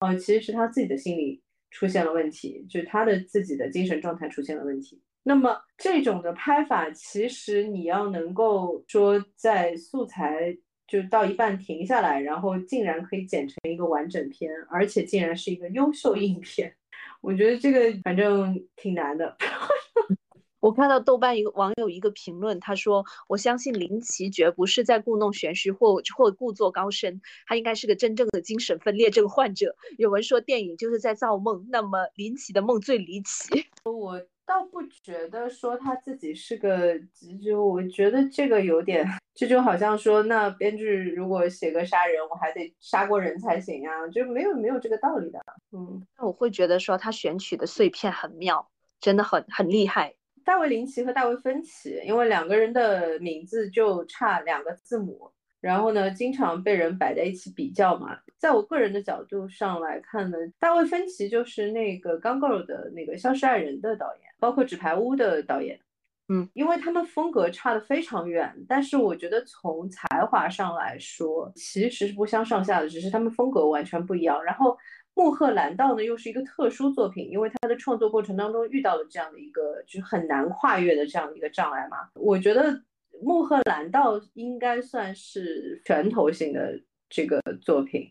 [0.00, 5.02] 哦，其实是他自己的心理出现了问题，就是他的自己的精神状态出现了问题。
[5.24, 16.74] 那么这种的拍法，其实你要能够说在素材就到一半停下来，然后竟然可以剪成一个完整片，而且竟然是一个优秀影片，
[17.20, 19.36] 我觉得这个反正挺难的。
[20.62, 33.66] 我看到豆瓣一个网友一个评论，他说：“我相信林奇绝不是在故弄玄虚或或故作高深，他应该是个真正的精神分裂症患者。”有人说电影就是在造梦，那么林奇的梦最离奇。
[33.82, 36.96] 我倒不觉得说他自己是个，
[37.44, 45.40] 就我觉得这个有点，这就好像说那编剧如果写个杀人，我还得杀过人才行啊，就没有没有这个道理的。
[45.72, 48.70] 嗯，那我会觉得说他选取的碎片很妙，
[49.00, 50.14] 真的很很厉害。
[50.44, 58.18] 大卫林奇和大卫芬奇，因为两个人的名字就差两个字母，然后呢，经常被人摆在一起比较嘛。
[58.38, 65.78] 在我个人的角度上来看呢，大卫芬奇就是那个《刚 girl》的那个《消失爱人》的导演，包括《纸牌屋》的导演。
[66.28, 74.42] 嗯，因为他们风格差的非常远，但是我觉得从才华上来说，其实是不相上下的，只是他们风格完全不一样。
[74.42, 74.76] 然后。
[75.14, 82.08] 穆赫兰道呢，又是一个特殊作品，因为他的创作过程当中遇到了这样的一个就是很难跨越的这样的一个障碍嘛。
[82.14, 82.82] 我觉得
[83.22, 88.10] 穆赫兰道应该算是拳头性的这个作品，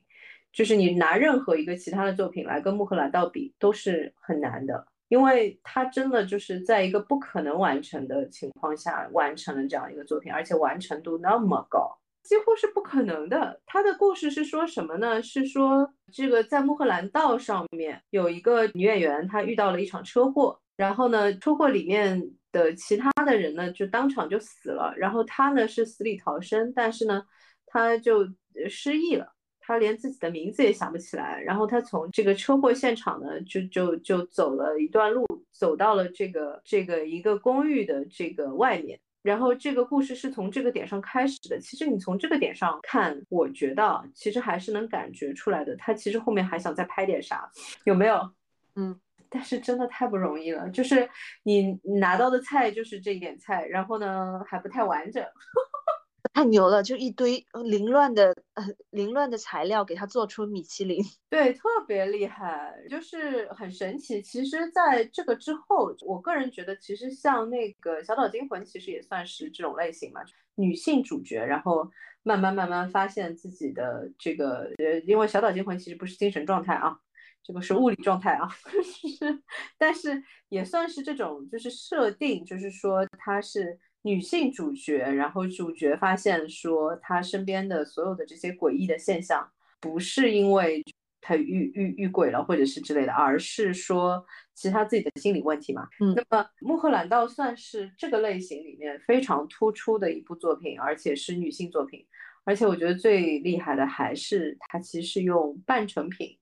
[0.53, 11.97] 就是你拿任何一个其他的作品来跟穆赫兰道比都是很难的，因为他真的就是在一个不可能完成的情况下完成了这样一个作品，而且完成度那么高。
[12.23, 13.59] 几乎是不可能的。
[13.65, 15.21] 他的故事是说什么呢？
[15.21, 27.23] 是说这个在穆赫兰道上面有一个女演员，她遇到了一场车祸，然后呢，车祸里面的其他的人呢就当场就死了，然后她呢是死里逃生，但是呢，
[27.65, 28.27] 她就
[28.69, 31.41] 失忆了，她连自己的名字也想不起来。
[31.41, 38.99] 然后她从这个车祸现场呢就就就走了一段路，走到了这个这个一个公寓的这个外面。
[39.21, 41.59] 然后这个故事是从这个点上开始的。
[41.59, 45.75] 其实你从这个点上看，我觉得其实还是能感觉出来的。
[45.75, 47.49] 他其实后面还想再拍点啥，
[47.83, 48.31] 有没有？
[48.75, 48.99] 嗯，
[49.29, 50.69] 但是真的太不容易了。
[50.69, 51.09] 就是
[51.43, 55.23] 你拿到的菜就是这一点菜，然后呢还不太完整。
[56.33, 64.21] 太牛了，就一堆凌乱的呃凌乱的材料给他做出米其林， 对，特别厉害，就是很神奇。
[64.21, 70.21] 其实，在这个之后，我个人觉得，其实像那个《小岛惊魂》，其实也算是这种类型嘛，
[70.55, 71.91] 女性主角，然后
[72.23, 76.97] 慢慢慢慢发现自己的这个呃，因为《小岛惊魂》其实不是精神状态啊，
[77.43, 78.47] 这个是物理状态啊，
[79.77, 83.77] 但是也算是这种就是设定，就是说它是。
[84.03, 89.47] 女性主角，然后主角发现说她身边的所有的这些诡异的现象，
[89.79, 90.83] 不是因为
[91.21, 94.25] 她遇遇遇鬼了或者是之类的，而是说
[94.55, 95.87] 其实她自己的心理问题嘛。
[95.99, 102.05] 嗯，那么《穆赫兰道》算是这个类型里面非常突出的一部作品，而且是女性作品。
[102.43, 106.35] 而且我觉得最厉害的还是它其实是用半成品。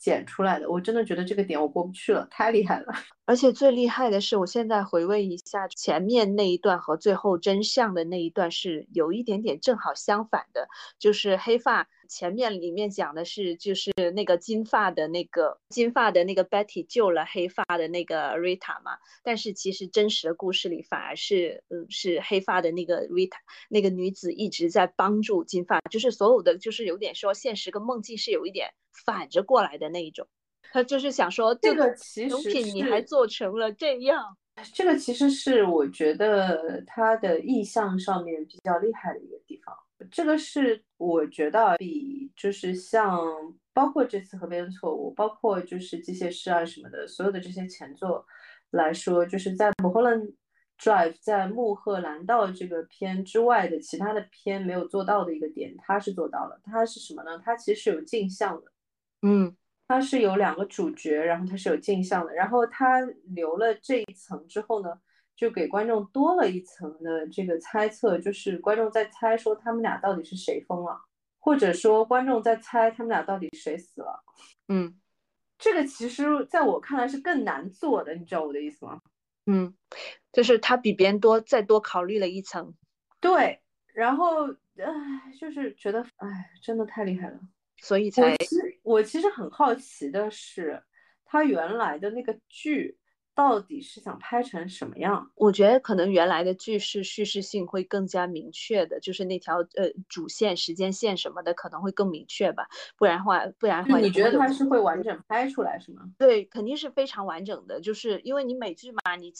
[0.00, 2.86] 剪出来的，我真的觉得这个点我过不去了，太厉害了。
[3.26, 10.66] 而且最厉害的是，我现在回味一下前面那一段和最后真相的那一段是有一点点正好相反的，
[10.98, 23.38] 就是黑发前面里面讲的是就是那个金发的那个金发的那个 Betty 救了黑发的那个 Rita 嘛，但是其实真实的故事里反而是嗯是黑发的那个 Rita
[23.68, 28.68] 那个女子一直在帮助金发，就是所有的就是有点说现实跟梦境是有一点。
[29.06, 30.26] 反着过来的那一种，
[30.72, 34.36] 他就是想说，这个其实你还做成了这样，
[34.74, 39.74] 这个其实是我觉得他的意象上面比较厉害的一个地方。
[40.10, 43.18] 这个是我觉得比就是像
[43.72, 48.24] 包括这次河边错误，包括就是机械师啊什么的，所有的这些前作
[48.70, 50.32] 来说，就是在《m u h l a n
[50.78, 56.58] Drive》在穆赫兰道这个片之外的其他的片没有做到的一个点，他是做到了。
[56.64, 57.38] 他是什么呢？
[57.44, 58.72] 他其实是有镜像的。
[59.20, 59.54] 嗯，
[59.86, 63.00] 它是有两个主角，然后它是有镜像的，然后它
[63.34, 64.98] 留了这一层之后呢，
[65.40, 71.00] 就给观众多了一层的这个猜测，就是观众在猜说他们俩到底是谁疯了，
[71.38, 74.22] 或者说观众在猜他们俩到底谁死了。
[74.68, 75.00] 嗯，
[75.58, 79.00] 这个其实在我看来是更难做的，你知道我的意思吗？
[79.46, 79.74] 嗯，
[80.30, 82.74] 就是他比别人多再多考虑了一层。
[83.18, 83.62] 对，
[83.94, 87.40] 然后唉，就是觉得唉，真的太厉害了。
[87.78, 88.36] 所以才，
[88.82, 90.82] 我其实很好奇的是，
[91.24, 92.98] 他原来的那个剧。
[93.40, 95.30] 到底是想拍成什么样？
[95.34, 102.68] 我觉得可能原来的剧是叙事性会更加明确的，就是那条呃主线、时间线什么的可能会更明确吧。
[102.98, 106.02] 不然的话，不然的话，你觉得它是会完整拍出来是吗？
[106.18, 107.80] 对，肯定是非常完整的。
[107.80, 109.32] 就是因为你美剧嘛，你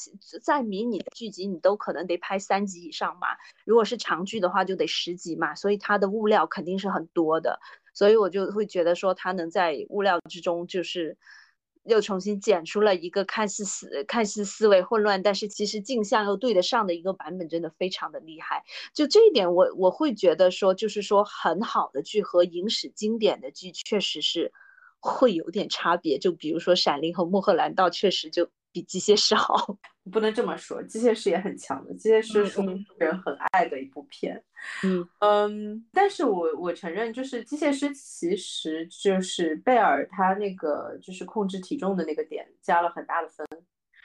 [0.42, 3.28] 再迷你的剧集，你都可能得拍三集以上嘛。
[3.66, 5.54] 如果是长剧的话，就得十集嘛。
[5.54, 7.60] 所以它的物料肯定是很多的。
[7.92, 11.18] 所以我就会觉得说，它能在物料之中就是。
[11.84, 18.64] 又重新剪出了一个看似思看似思维混乱，但是其实镜像又对得上的一个版本，真的非常的厉害。
[18.94, 24.52] 就这一点，我我会觉得说，就是说很好的剧和影史经典的剧，确实是
[24.98, 26.18] 会有点差别。
[26.18, 28.50] 就比如说《闪灵》和《穆赫兰道》，确实就。
[28.72, 29.76] 比机械师好，
[30.12, 31.92] 不能这么说，机械师也很强的。
[31.94, 32.60] 机械师是
[32.98, 34.42] 人很爱的一部片，
[34.84, 35.86] 嗯嗯。
[35.92, 43.46] 但是我我承认，就是机械师其实就是贝尔他那个就是控制体重的那个点加了很大的分，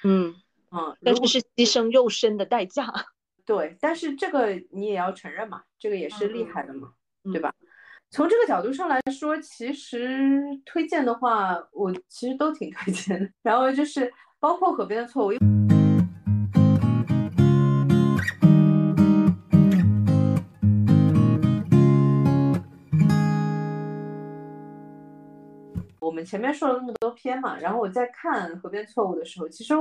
[0.04, 0.34] 嗯
[0.72, 0.98] 嗯。
[1.04, 2.92] 但是是牺牲肉身的代价。
[3.46, 6.94] 对，但是这个你也要承认嘛，这个也是厉害的嘛，
[7.32, 7.54] 对吧？
[8.10, 13.30] 从这个角度上来说，其实推荐的话，我其实都挺推荐的。
[13.44, 14.12] 然后就是。
[14.46, 15.32] 包括河边的错误。
[26.00, 29.74] 我们前面说了那么多篇嘛，然后我在看河边错误的时候，其实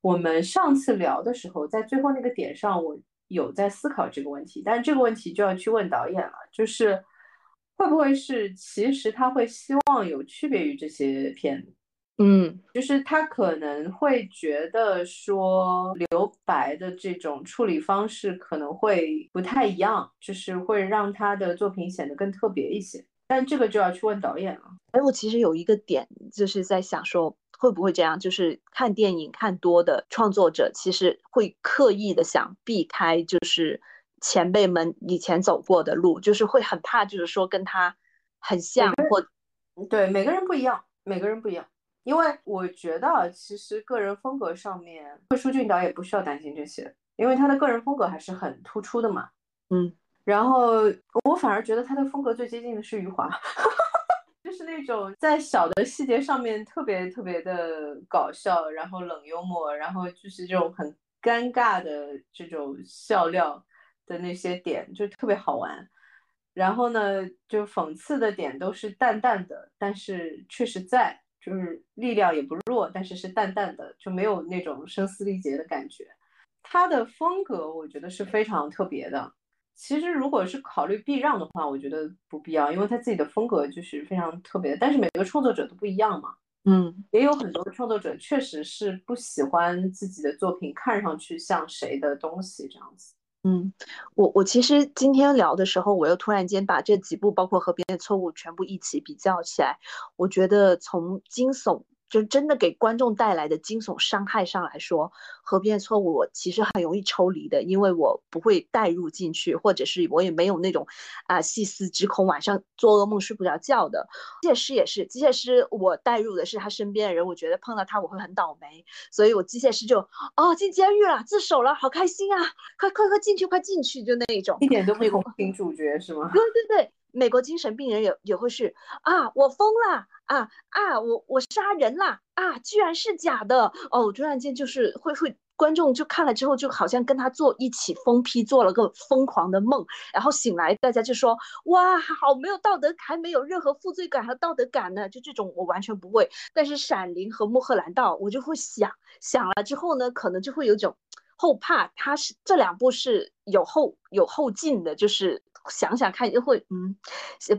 [0.00, 7.04] 我们上次聊的时候，在最后那个点上，我有在思考这个问题，但这个问题就要去问导演了，就是
[7.76, 11.62] 会不会是其实他会希望有区别于这些片。
[12.20, 23.04] 嗯，就是他可能会觉得说留白的这种处理方式可能会不太一样，就是会让他的作品显得更特别一些。
[23.28, 24.62] 但这个就要去问导演了。
[24.92, 28.18] 哎，我其实有一个点就是在想说，会不会这样？
[28.18, 33.80] 就是看电影看多的创作者，其实会刻意的想避开，就是
[34.20, 37.94] 前辈们以前走过的路，就是会很怕，就是说跟他
[38.40, 39.24] 很像或
[39.88, 41.64] 对每个人不一样，每个人不一样。
[42.08, 49.28] 因为我觉得，其实个人风格上面，魏书俊导演不需要担心这些，因为他的个人风格还是很突出的嘛。
[49.68, 49.92] 嗯，
[50.24, 50.84] 然后
[51.24, 53.28] 我反而觉得他的风格最接近的是余华，
[54.42, 63.62] 就是那种在小的细节上面特别特别的搞笑，然后冷幽默，然后就是这种很尴尬的这种笑料
[64.06, 65.86] 的那些点，就特别好玩。
[66.54, 71.20] 然后呢，就讽刺的点都是淡淡的，但是确实在。
[71.40, 76.06] 就是力量也不弱，但是是淡淡的，就没有那种声嘶力竭的感觉。
[76.62, 79.32] 他的风格我觉得是非常特别的。
[79.74, 84.78] 其实如果是考虑避让的话，我觉得不必要，因为他自己的风格就是非常特别的。
[84.80, 86.34] 但是每个创作者都不一样嘛，
[86.64, 93.14] 嗯，也有很多创作者确实是不喜欢自己的作品看上去像谁的东西这样子。
[93.48, 93.72] 嗯，
[94.14, 99.78] 我我其实今天聊的时候，我又突然间把这几部包括《和别人的错误》全部一起比较起来，
[100.16, 101.82] 我觉得从惊悚。
[102.08, 110.86] 就真的给观众带来的惊悚伤害上来说，河边错误我其实很容易抽离的，因为我不会带入进去，或者是我也没有那种
[111.26, 114.08] 啊细思极恐，晚上做噩梦睡不着觉的。
[114.42, 119.98] 机械师也是，机械师我带入的是他身边的人，我觉得碰到他我会很倒霉，所以我机械师就
[120.36, 122.38] 哦进监狱了，自首了，好开心啊，
[122.78, 126.30] 快快快进去，快进去，就那一种，一点都不同情主角是吗？
[126.32, 126.92] 对对对。
[127.18, 134.12] 美国精神病人也也会是啊，我疯了啊啊，我我杀人了啊，居然是假的哦！
[134.12, 146.30] 突然间就是会会观众就看了之后，就好像跟他做一起疯批做了个疯狂的梦，然后醒来大家就说哇，好没有道德，还没有任何负罪感和道德感呢，就这种我完全不会。
[146.54, 150.96] 但是《闪灵》和《穆赫兰道》，我就会想想了之后呢，可能就会有种
[151.36, 155.42] 后怕，它是这两部是有后有后劲的，就是。
[155.70, 156.96] 想想看，就会嗯，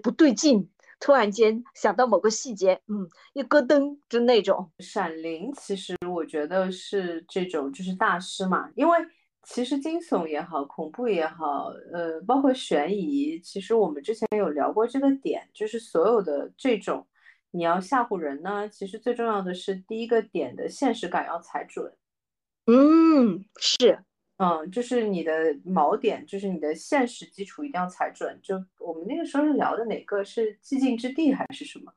[0.01, 0.69] 不对劲。
[1.01, 4.69] 突然间想到某个细节，嗯，一咯噔，就那种。
[4.79, 8.69] 闪灵其实我觉得是这种，就是大师嘛。
[8.75, 8.97] 因为
[9.43, 17.07] 其实惊悚也好，恐怖也好，呃，包括悬疑，其实我们之前有聊过这个点，就是所有的这种
[17.51, 21.93] 你要吓唬人呢，其实最重要的是第一个点的现实感要踩准。
[22.65, 24.03] 嗯，是。
[24.39, 28.39] 嗯，就是你的锚点，就是你的现实基础一定要踩准。
[28.41, 31.91] 就我们那个时候是聊的哪个是寂静之地还是什么？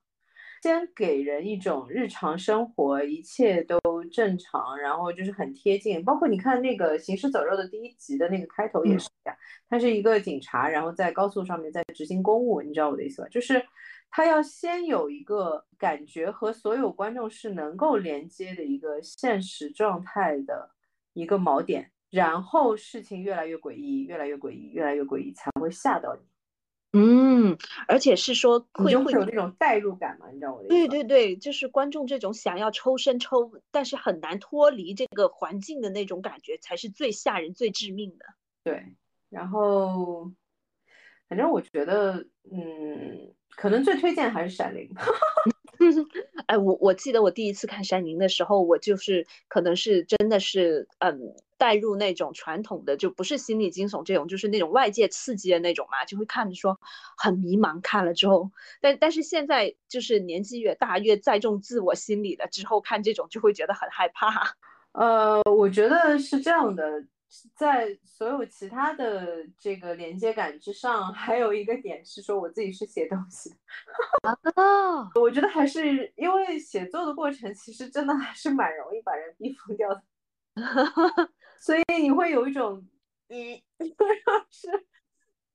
[0.60, 3.78] 先给人一种日常生活一切都
[4.12, 6.04] 正常，然后就是很贴近。
[6.04, 9.36] 包括你看那个《行尸走肉》的第一集的那个开头也是呀，
[9.68, 13.28] 他是一个警察，然后在高速上面在执行公务，你知道我的意思吧？
[13.28, 13.64] 就是
[14.10, 20.70] 他要先有一个感觉和所有观众是能够连接的一个现实状态的
[21.12, 21.90] 一个锚点。
[22.12, 26.20] 然后事情越来越诡异，越来越诡异，越来越诡异，才会吓到你。
[26.92, 27.56] 嗯，
[27.88, 30.28] 而且是说会会有那种代入感嘛？
[30.30, 30.74] 你知道我的意思？
[30.74, 38.26] 对对对，就是观众这种想要抽身抽，但是很难脱离这个环境的那种感觉，才是最吓人、最致命的。
[38.62, 38.84] 对，
[39.30, 40.30] 然后
[41.30, 44.90] 反正我觉得，嗯，可能最推荐还是《闪灵》。
[46.44, 51.34] 哎，我我记得我第一次看《闪灵》的时候，我就是可能是真的是嗯。
[51.62, 56.76] 带入那种传统的，就不是心理惊悚这种，就是那种外界刺激的那种嘛，就会看着说
[57.16, 57.80] 很迷茫。
[57.80, 58.50] 看了之后，
[58.80, 64.56] 但但是现在就是年纪越大，越载重自我心理了，之后看这种就会觉得很害怕。
[64.90, 67.04] 呃，我觉得是这样的，
[67.54, 73.54] 在所有其他的这个连接感之上，还有一个点是说我自己是写东西。
[74.24, 74.36] 啊，
[75.14, 80.02] 我觉得还是因为写作的过程，其实真的还是蛮容易把人逼疯掉的。
[81.62, 82.84] 所以你会有一种，
[83.28, 83.62] 嗯，
[84.50, 84.68] 是，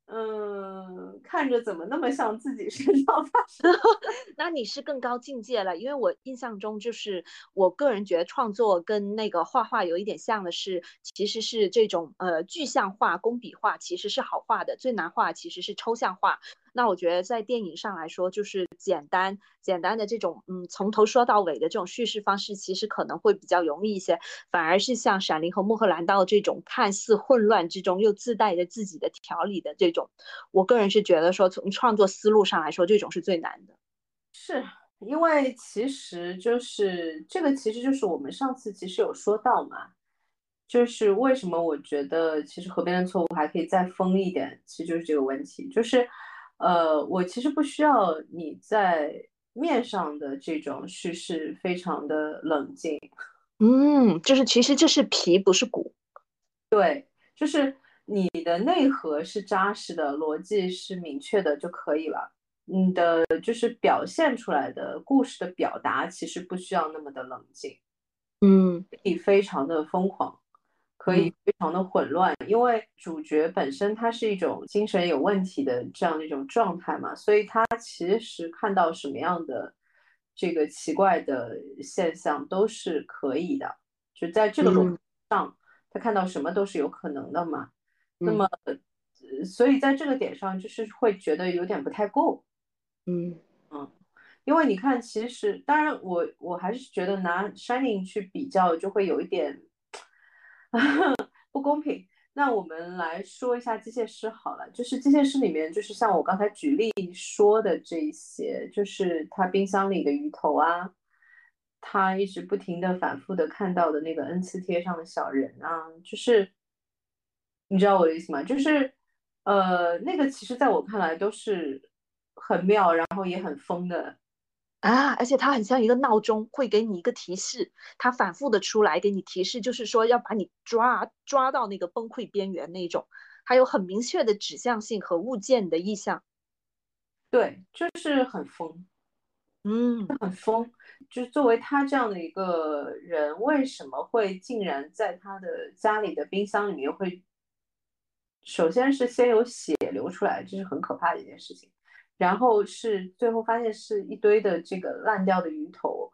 [0.06, 3.70] 嗯，看着怎么那么像自己身上发生？
[4.38, 16.40] 那你是更高境界了，因为我印象中就是我个人觉得创作跟那个画画有一点像的是，其实是这种呃具象化、工笔画其实是好画的，最难画其实是抽象画。
[16.78, 24.20] 那我觉得在电影上来说，就是简单简单的这种，嗯，从头说到尾的这种叙事方式，其实可能会比较容易一些。
[24.52, 30.08] 反而是像《闪灵》和《穆赫兰道》这种看似混乱之中又自带着自己的条理的这种，
[30.52, 33.74] 我个人是觉得说，从创作思路上来说，这种是最难的。
[34.34, 34.64] 是
[35.00, 39.88] 因为其实就是这个，其实就是我们上次其实有说到嘛，
[40.68, 46.08] 就是为什么我觉得其实河边的错误还可以再疯一点，其实就是这个问题，就是。
[46.58, 49.14] 呃，我其实不需要你在
[49.54, 53.00] 面上的这种叙事非常的冷静，
[53.60, 55.94] 嗯，就是其实这是皮不是骨，
[56.70, 62.34] 对，就是你的内核是扎实的，逻辑是明确的就可以了。
[62.66, 67.80] 你的就是表现出来的故事的表达其实不需要那么的冷静，
[68.42, 70.38] 嗯，可以非常的疯狂。
[71.08, 79.74] 可以非常的混乱，因为主角本身他是一种精神有问题的这样的一种状态嘛，所以他其实看到什么样的
[80.36, 83.74] 这个奇怪的现象都是可以的，
[84.14, 84.98] 就在这个路
[85.30, 85.58] 上，
[85.90, 87.70] 他看到什么都是有可能的嘛。
[88.18, 88.46] 那么，
[89.46, 92.44] 所以在这个点上就是会觉得有点不太够。
[93.06, 93.40] 嗯
[93.70, 93.90] 嗯，
[94.44, 99.62] 因为你看，其实当然我我还是觉得拿 Shining 去比较就会有一点。
[101.52, 102.08] 不公平。
[102.34, 110.94] 那我们来说一下机械师好了，就是机械师里面，就是像我刚才举例说的这一些，就是他冰箱里的鱼头啊，
[111.82, 116.52] 他一直不停的反复的看到的那个 N 次贴上的小人啊，就是
[117.70, 118.44] 你知道我的意思吗？
[118.44, 118.94] 就是
[119.44, 121.90] 呃，那个其实在我看来都是
[122.36, 124.20] 很妙，然后也很疯的。
[124.88, 133.06] 啊，而且它很像一个闹钟，会给你一个提示，它反复的出来给你提示，就是说要把你抓抓到那个崩溃边缘那种，
[133.44, 136.24] 还有很明确的指向性和物件的意向。
[137.30, 138.88] 对，就是很疯，
[139.66, 140.72] 嗯，很疯。
[141.10, 147.22] 就是作为他这样的一个人，为什么会竟然在他的家里的冰箱里面会，
[148.42, 151.70] 首先是先有血流出来，这是很可怕的一件事情。
[152.18, 156.12] 然后是最后发现是一堆的这个烂掉的鱼头，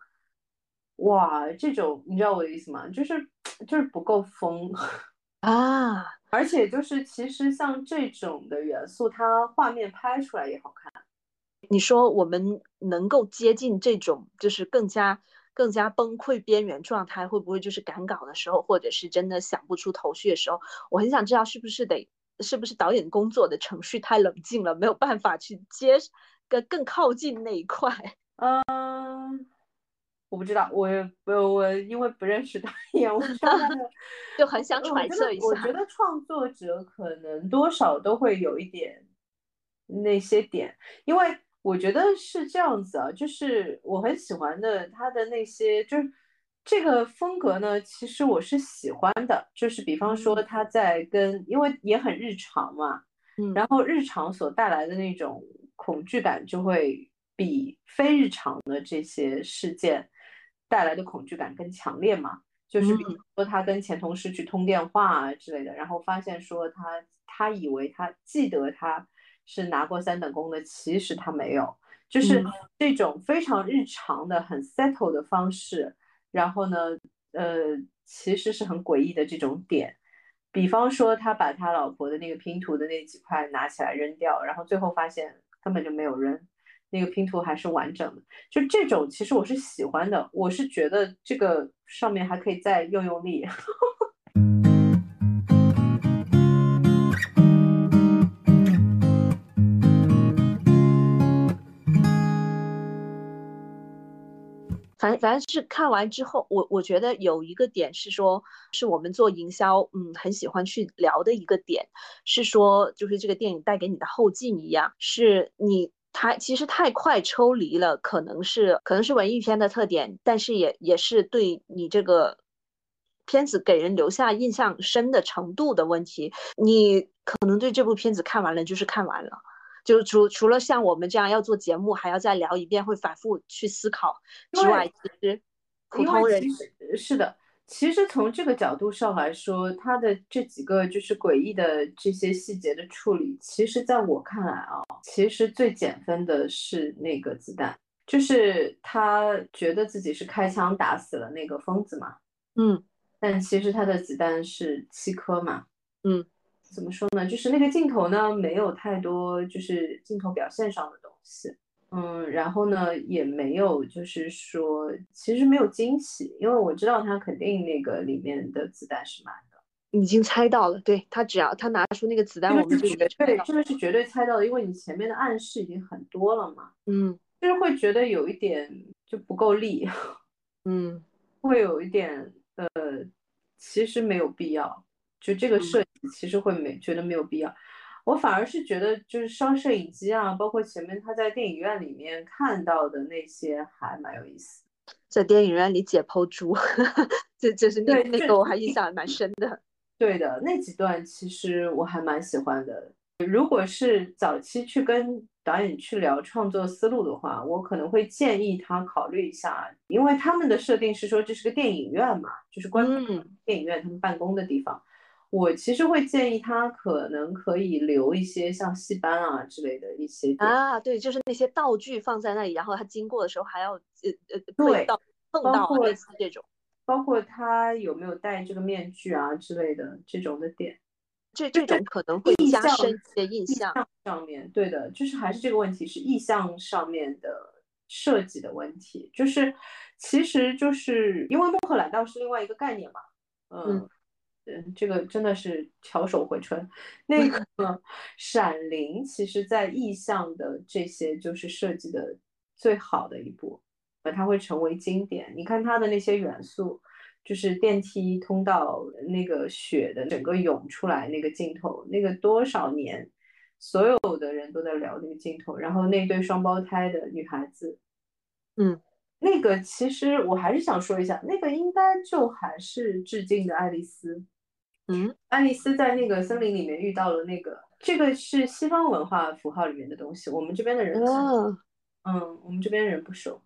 [0.98, 2.88] 哇，这种你知道我的意思吗？
[2.90, 3.30] 就是
[3.68, 4.72] 就是不够疯
[5.42, 10.92] 啊，而且就是其实像这种的元素，它画面拍出来也好看。
[11.70, 15.22] 你说我们能够接近这种就是更加
[15.54, 20.60] 更加崩溃边缘状态，会不会就是赶稿的时候，或者是真的想不出头绪的时候？
[20.92, 22.10] 我很想知道是不是得。
[22.44, 25.98] 是不是导演工作的程序太冷静了，没有办法去接
[26.48, 27.90] 更更靠近那一块？
[28.38, 29.48] 嗯，
[30.30, 30.88] 我不知道，我
[31.24, 33.22] 我我因为不认识导演，我
[34.38, 35.46] 就很想揣测一下。
[35.48, 39.08] 我觉得创作者可能多少都会有一点
[39.88, 40.76] 那些点，
[41.06, 46.12] 因为我觉得是这样子啊，就是我很喜欢的他的那些就是。
[46.66, 53.04] 这个风格呢，其实我是喜欢的，就是比方说他在跟，因为也很日常嘛，
[53.38, 55.44] 嗯，然后日常所带来的那种
[55.76, 60.10] 恐惧感就会比非日常的这些事件
[60.70, 62.42] 带来的恐惧感更强烈嘛。
[62.70, 66.84] 就是比如说他跟前同事去通电话啊之类的，然后发现说他
[67.28, 69.06] 他以为他记得他
[69.46, 71.76] 是拿过三等功的，其实他没有，
[72.10, 72.44] 就是
[72.80, 75.96] 这种非常日常的很 settle 的方式。
[76.34, 76.78] 然后呢，
[77.32, 79.96] 呃，其实是很诡异的这种点，
[80.52, 86.38] 比方说他把他老婆的那个拼图的那几块拿起来扔掉，然后最后发现根本就没有扔，
[86.90, 88.22] 那个拼图还是完整的。
[88.52, 93.46] 就这种，其实我是喜欢的，我是觉得这个上面还可以再用用力。
[105.04, 108.42] 反反正是看完之后，我我觉得有一个点是说，
[108.72, 111.86] 是我们做营销，嗯，很喜欢去聊的一个点，
[112.24, 122.38] 是说，就是这个电影带给你的后劲一样，是你它其实太快抽离了，可能是可能是文艺片的特点，但是也也是对你这个
[123.26, 129.32] 片子给人留下印象深的程度的问题，你可能对这部片子看完了就是看完了。
[129.84, 134.16] 就除除了像我们这样要做节目，还要再聊一遍，会反复去思考
[134.52, 135.42] 之外，其实
[135.90, 136.44] 普通人
[136.98, 137.36] 是的。
[137.66, 147.74] 其实从这个角度上来说，他的这几个就是诡异的这些细节的处理，其实在我看来啊，其实最减分的是那个子弹，
[148.06, 152.18] 就是他觉得自己是开枪打死了那个疯子嘛，
[152.56, 152.84] 嗯，
[153.18, 155.66] 但其实他的子弹是七颗嘛，
[156.04, 156.26] 嗯。
[156.74, 157.28] 怎么说呢？
[157.28, 161.56] 就是那个镜头呢，没有太多就是镜头表现上的东西，
[161.92, 169.58] 嗯，然后呢，也没有就是说，其实没有惊喜，因为我知道他肯定那个里面的子弹是满的，
[169.92, 179.88] 已经猜到了，对他只要他拿出那个子弹，我们就绝对这个是绝对猜到的，因为你前面的暗示已经很多了嘛，嗯，就是会觉得有一点就不够力，
[180.66, 181.04] 嗯，
[181.42, 182.68] 会有一点呃，
[183.60, 184.83] 其实没有必要。
[185.24, 187.56] 就这个设计其实会没觉得没有必要，
[188.04, 194.66] 我反而是觉得就是烧摄影机啊，包括前面他在电影院里面看到的那些还蛮有意思，
[195.08, 196.54] 在电影院里解剖猪，
[197.40, 199.62] 这这是那那个我还印象蛮深的。
[199.98, 202.92] 对的，那几段其实我还蛮喜欢的。
[203.26, 214.84] 如果是早期去跟导演去聊创作思路的话，我可能会建议他考虑一下，因为他们的设定是说这是个电影院嘛，就是观众电影院他们办公的地方。
[215.34, 226.46] 我其实会建议他可能可以留一些像戏班啊之类的一些啊，对，就是那些道具放在那里，然后他经过的时候还要呃呃对到碰到类似这种，
[226.86, 230.80] 包括他有没有戴这个面具啊之类的这种的点，
[231.34, 233.74] 这这种可能会加深一些印象。
[234.06, 237.56] 上面对的，就是还是这个问题是意象上面的
[237.88, 239.52] 设计的问题，就是
[239.98, 243.00] 其实就是因为穆赫兰道是另外一个概念嘛，
[243.50, 243.78] 嗯。
[243.78, 243.90] 嗯，
[244.76, 246.70] 这个真的是巧手回春。
[247.06, 247.40] 那 个
[248.18, 252.18] 《闪灵》其实，在意象的这些就是设计的
[252.56, 253.62] 最好的一部，
[254.04, 255.34] 呃，它会成为经典。
[255.36, 256.82] 你看它的那些元素，
[257.24, 263.10] 就是电梯通道那个雪的整个涌出来那个镜头，那个多少年，
[263.60, 265.56] 所有的人都在聊那个镜头。
[265.56, 267.80] 然后那对双胞胎的女孩子，
[268.58, 268.82] 嗯，
[269.20, 274.22] 那个其实我还是想说一下，那个应该就还是致敬的爱丽丝。
[274.88, 281.02] 嗯，爱丽丝在那个森林里面遇到了那个，这个是西方文化符号里面的东西，我们这边的人，
[282.04, 283.42] 嗯，我们这边人不熟。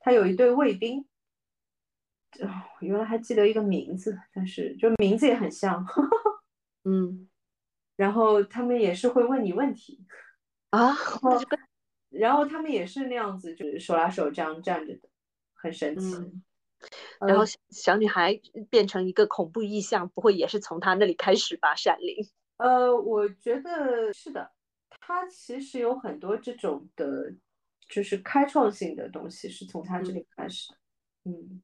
[0.00, 1.06] 他有一对卫兵。
[2.40, 2.48] 哦，
[2.80, 5.82] 原来还记得一个名字，但是就名字也很像，
[6.84, 7.26] 嗯，
[7.96, 10.04] 然后他们也是会问你问题
[10.68, 10.94] 啊，
[12.10, 15.08] 然后他们也是那样子，就是手拉手这样站着的，
[15.54, 16.14] 很神奇。
[17.20, 21.74] 然后小女孩变成一个恐怖意象，不会也是从她那里开始吧？
[21.74, 22.28] 闪灵？
[22.58, 24.50] 呃，我觉得是的，
[25.00, 27.32] 他其实有很多这种的，
[27.88, 30.78] 就是开创性的东西是从他这里开始的，
[31.30, 31.62] 嗯。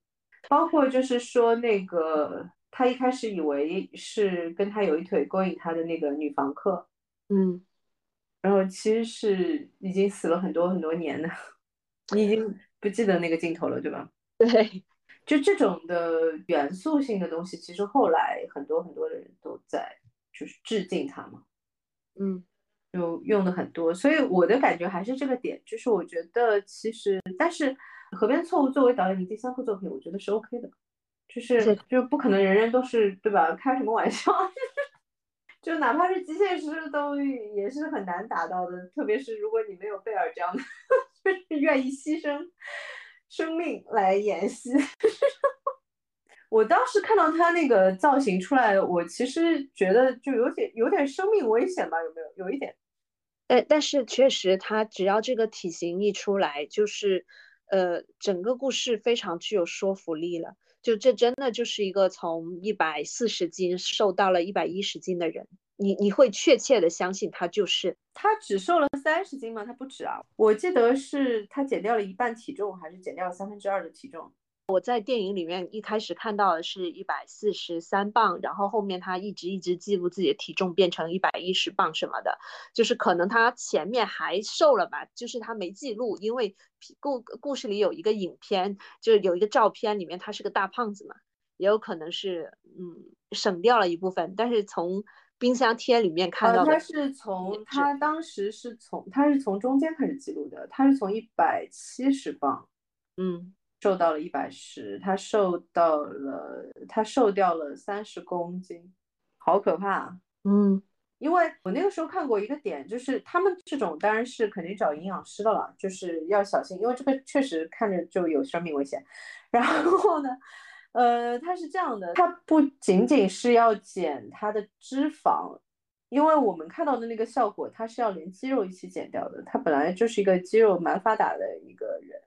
[0.49, 6.89] 包括就是说，那个他一开始以为是跟他有一腿勾引他的那个女房客，
[7.29, 7.65] 嗯，
[8.41, 11.29] 然后其实是已经死了很多很多年了，
[12.13, 14.11] 你 已经不记得那个镜头了，对吧？
[14.37, 14.83] 对，
[15.25, 19.97] 就这种的元素性的东西，其实后来很多很多的人都在
[20.33, 21.45] 就是致敬他嘛，
[22.21, 22.45] 嗯，
[22.93, 27.77] 就用的很多，所以我的感觉还是这个点，就是我觉得其实，但是。
[28.15, 30.71] 河边错误作为导演的第三部作品，我觉得是 OK 的，
[31.29, 33.55] 就是就不可能人人都是对吧？
[33.57, 34.31] 开什么玩笑？
[35.63, 40.63] 就哪怕是机械师都也是很难达到的，特别是如果你没有贝尔这样的，
[41.25, 42.39] 就是愿意牺牲
[43.33, 44.71] 生命来演戏。
[46.51, 51.97] 我当时看到他那个造型出来，我其实觉得就有点有点生命危险吧？
[52.03, 52.47] 有没有？
[52.47, 52.77] 有一点。
[53.47, 57.25] 但但是确实，他只要这个体型一出来，就是。
[57.71, 60.57] 呃，整个故事非常具有说服力了。
[60.83, 65.49] 就这真的就是一个从一百四十斤瘦到了一百一十斤的人，
[65.83, 69.65] 你你会确切的相信他就是他只瘦了三十斤吗？
[69.65, 74.33] 他不止啊，我记得是他减掉了一半体重，还是减掉了三分之二的体重。
[74.69, 82.39] 我在电影里面一开始看到的是一百四十三磅，然后后面他一直一直记录自己的体重变成一百一十磅什么的，
[82.73, 86.57] 就是可能他前面还瘦了吧，就是他没记录，因为
[87.01, 91.17] 故故事里有一个影片，就是有一个照片里面他是个大胖子嘛，
[91.57, 95.03] 也有可能是嗯省掉了一部分，但是从
[95.43, 102.69] 冰箱贴里面看到的，他是从他当时是从他是从中间开始记录的，他是从一百七十磅，
[103.17, 103.53] 嗯。
[103.83, 108.95] 瘦到了一百十，他瘦到了，他瘦掉了三十公斤，
[109.39, 110.21] 好可怕。
[110.45, 110.81] 嗯，
[111.19, 119.05] 因为我那个时候看过一个点，就是他们这种当然是肯定找营养师的了，就是要小心，因为这个确实看着就有生命危险。
[119.51, 120.29] 然后呢，
[120.93, 125.59] 呃，他是这样的，他不仅仅是要减他的脂肪，
[126.11, 129.43] 因为我们看到的那个效果，他是要连肌肉一起减掉的。
[129.47, 132.21] 他本来就是一个肌肉蛮发达的一个人。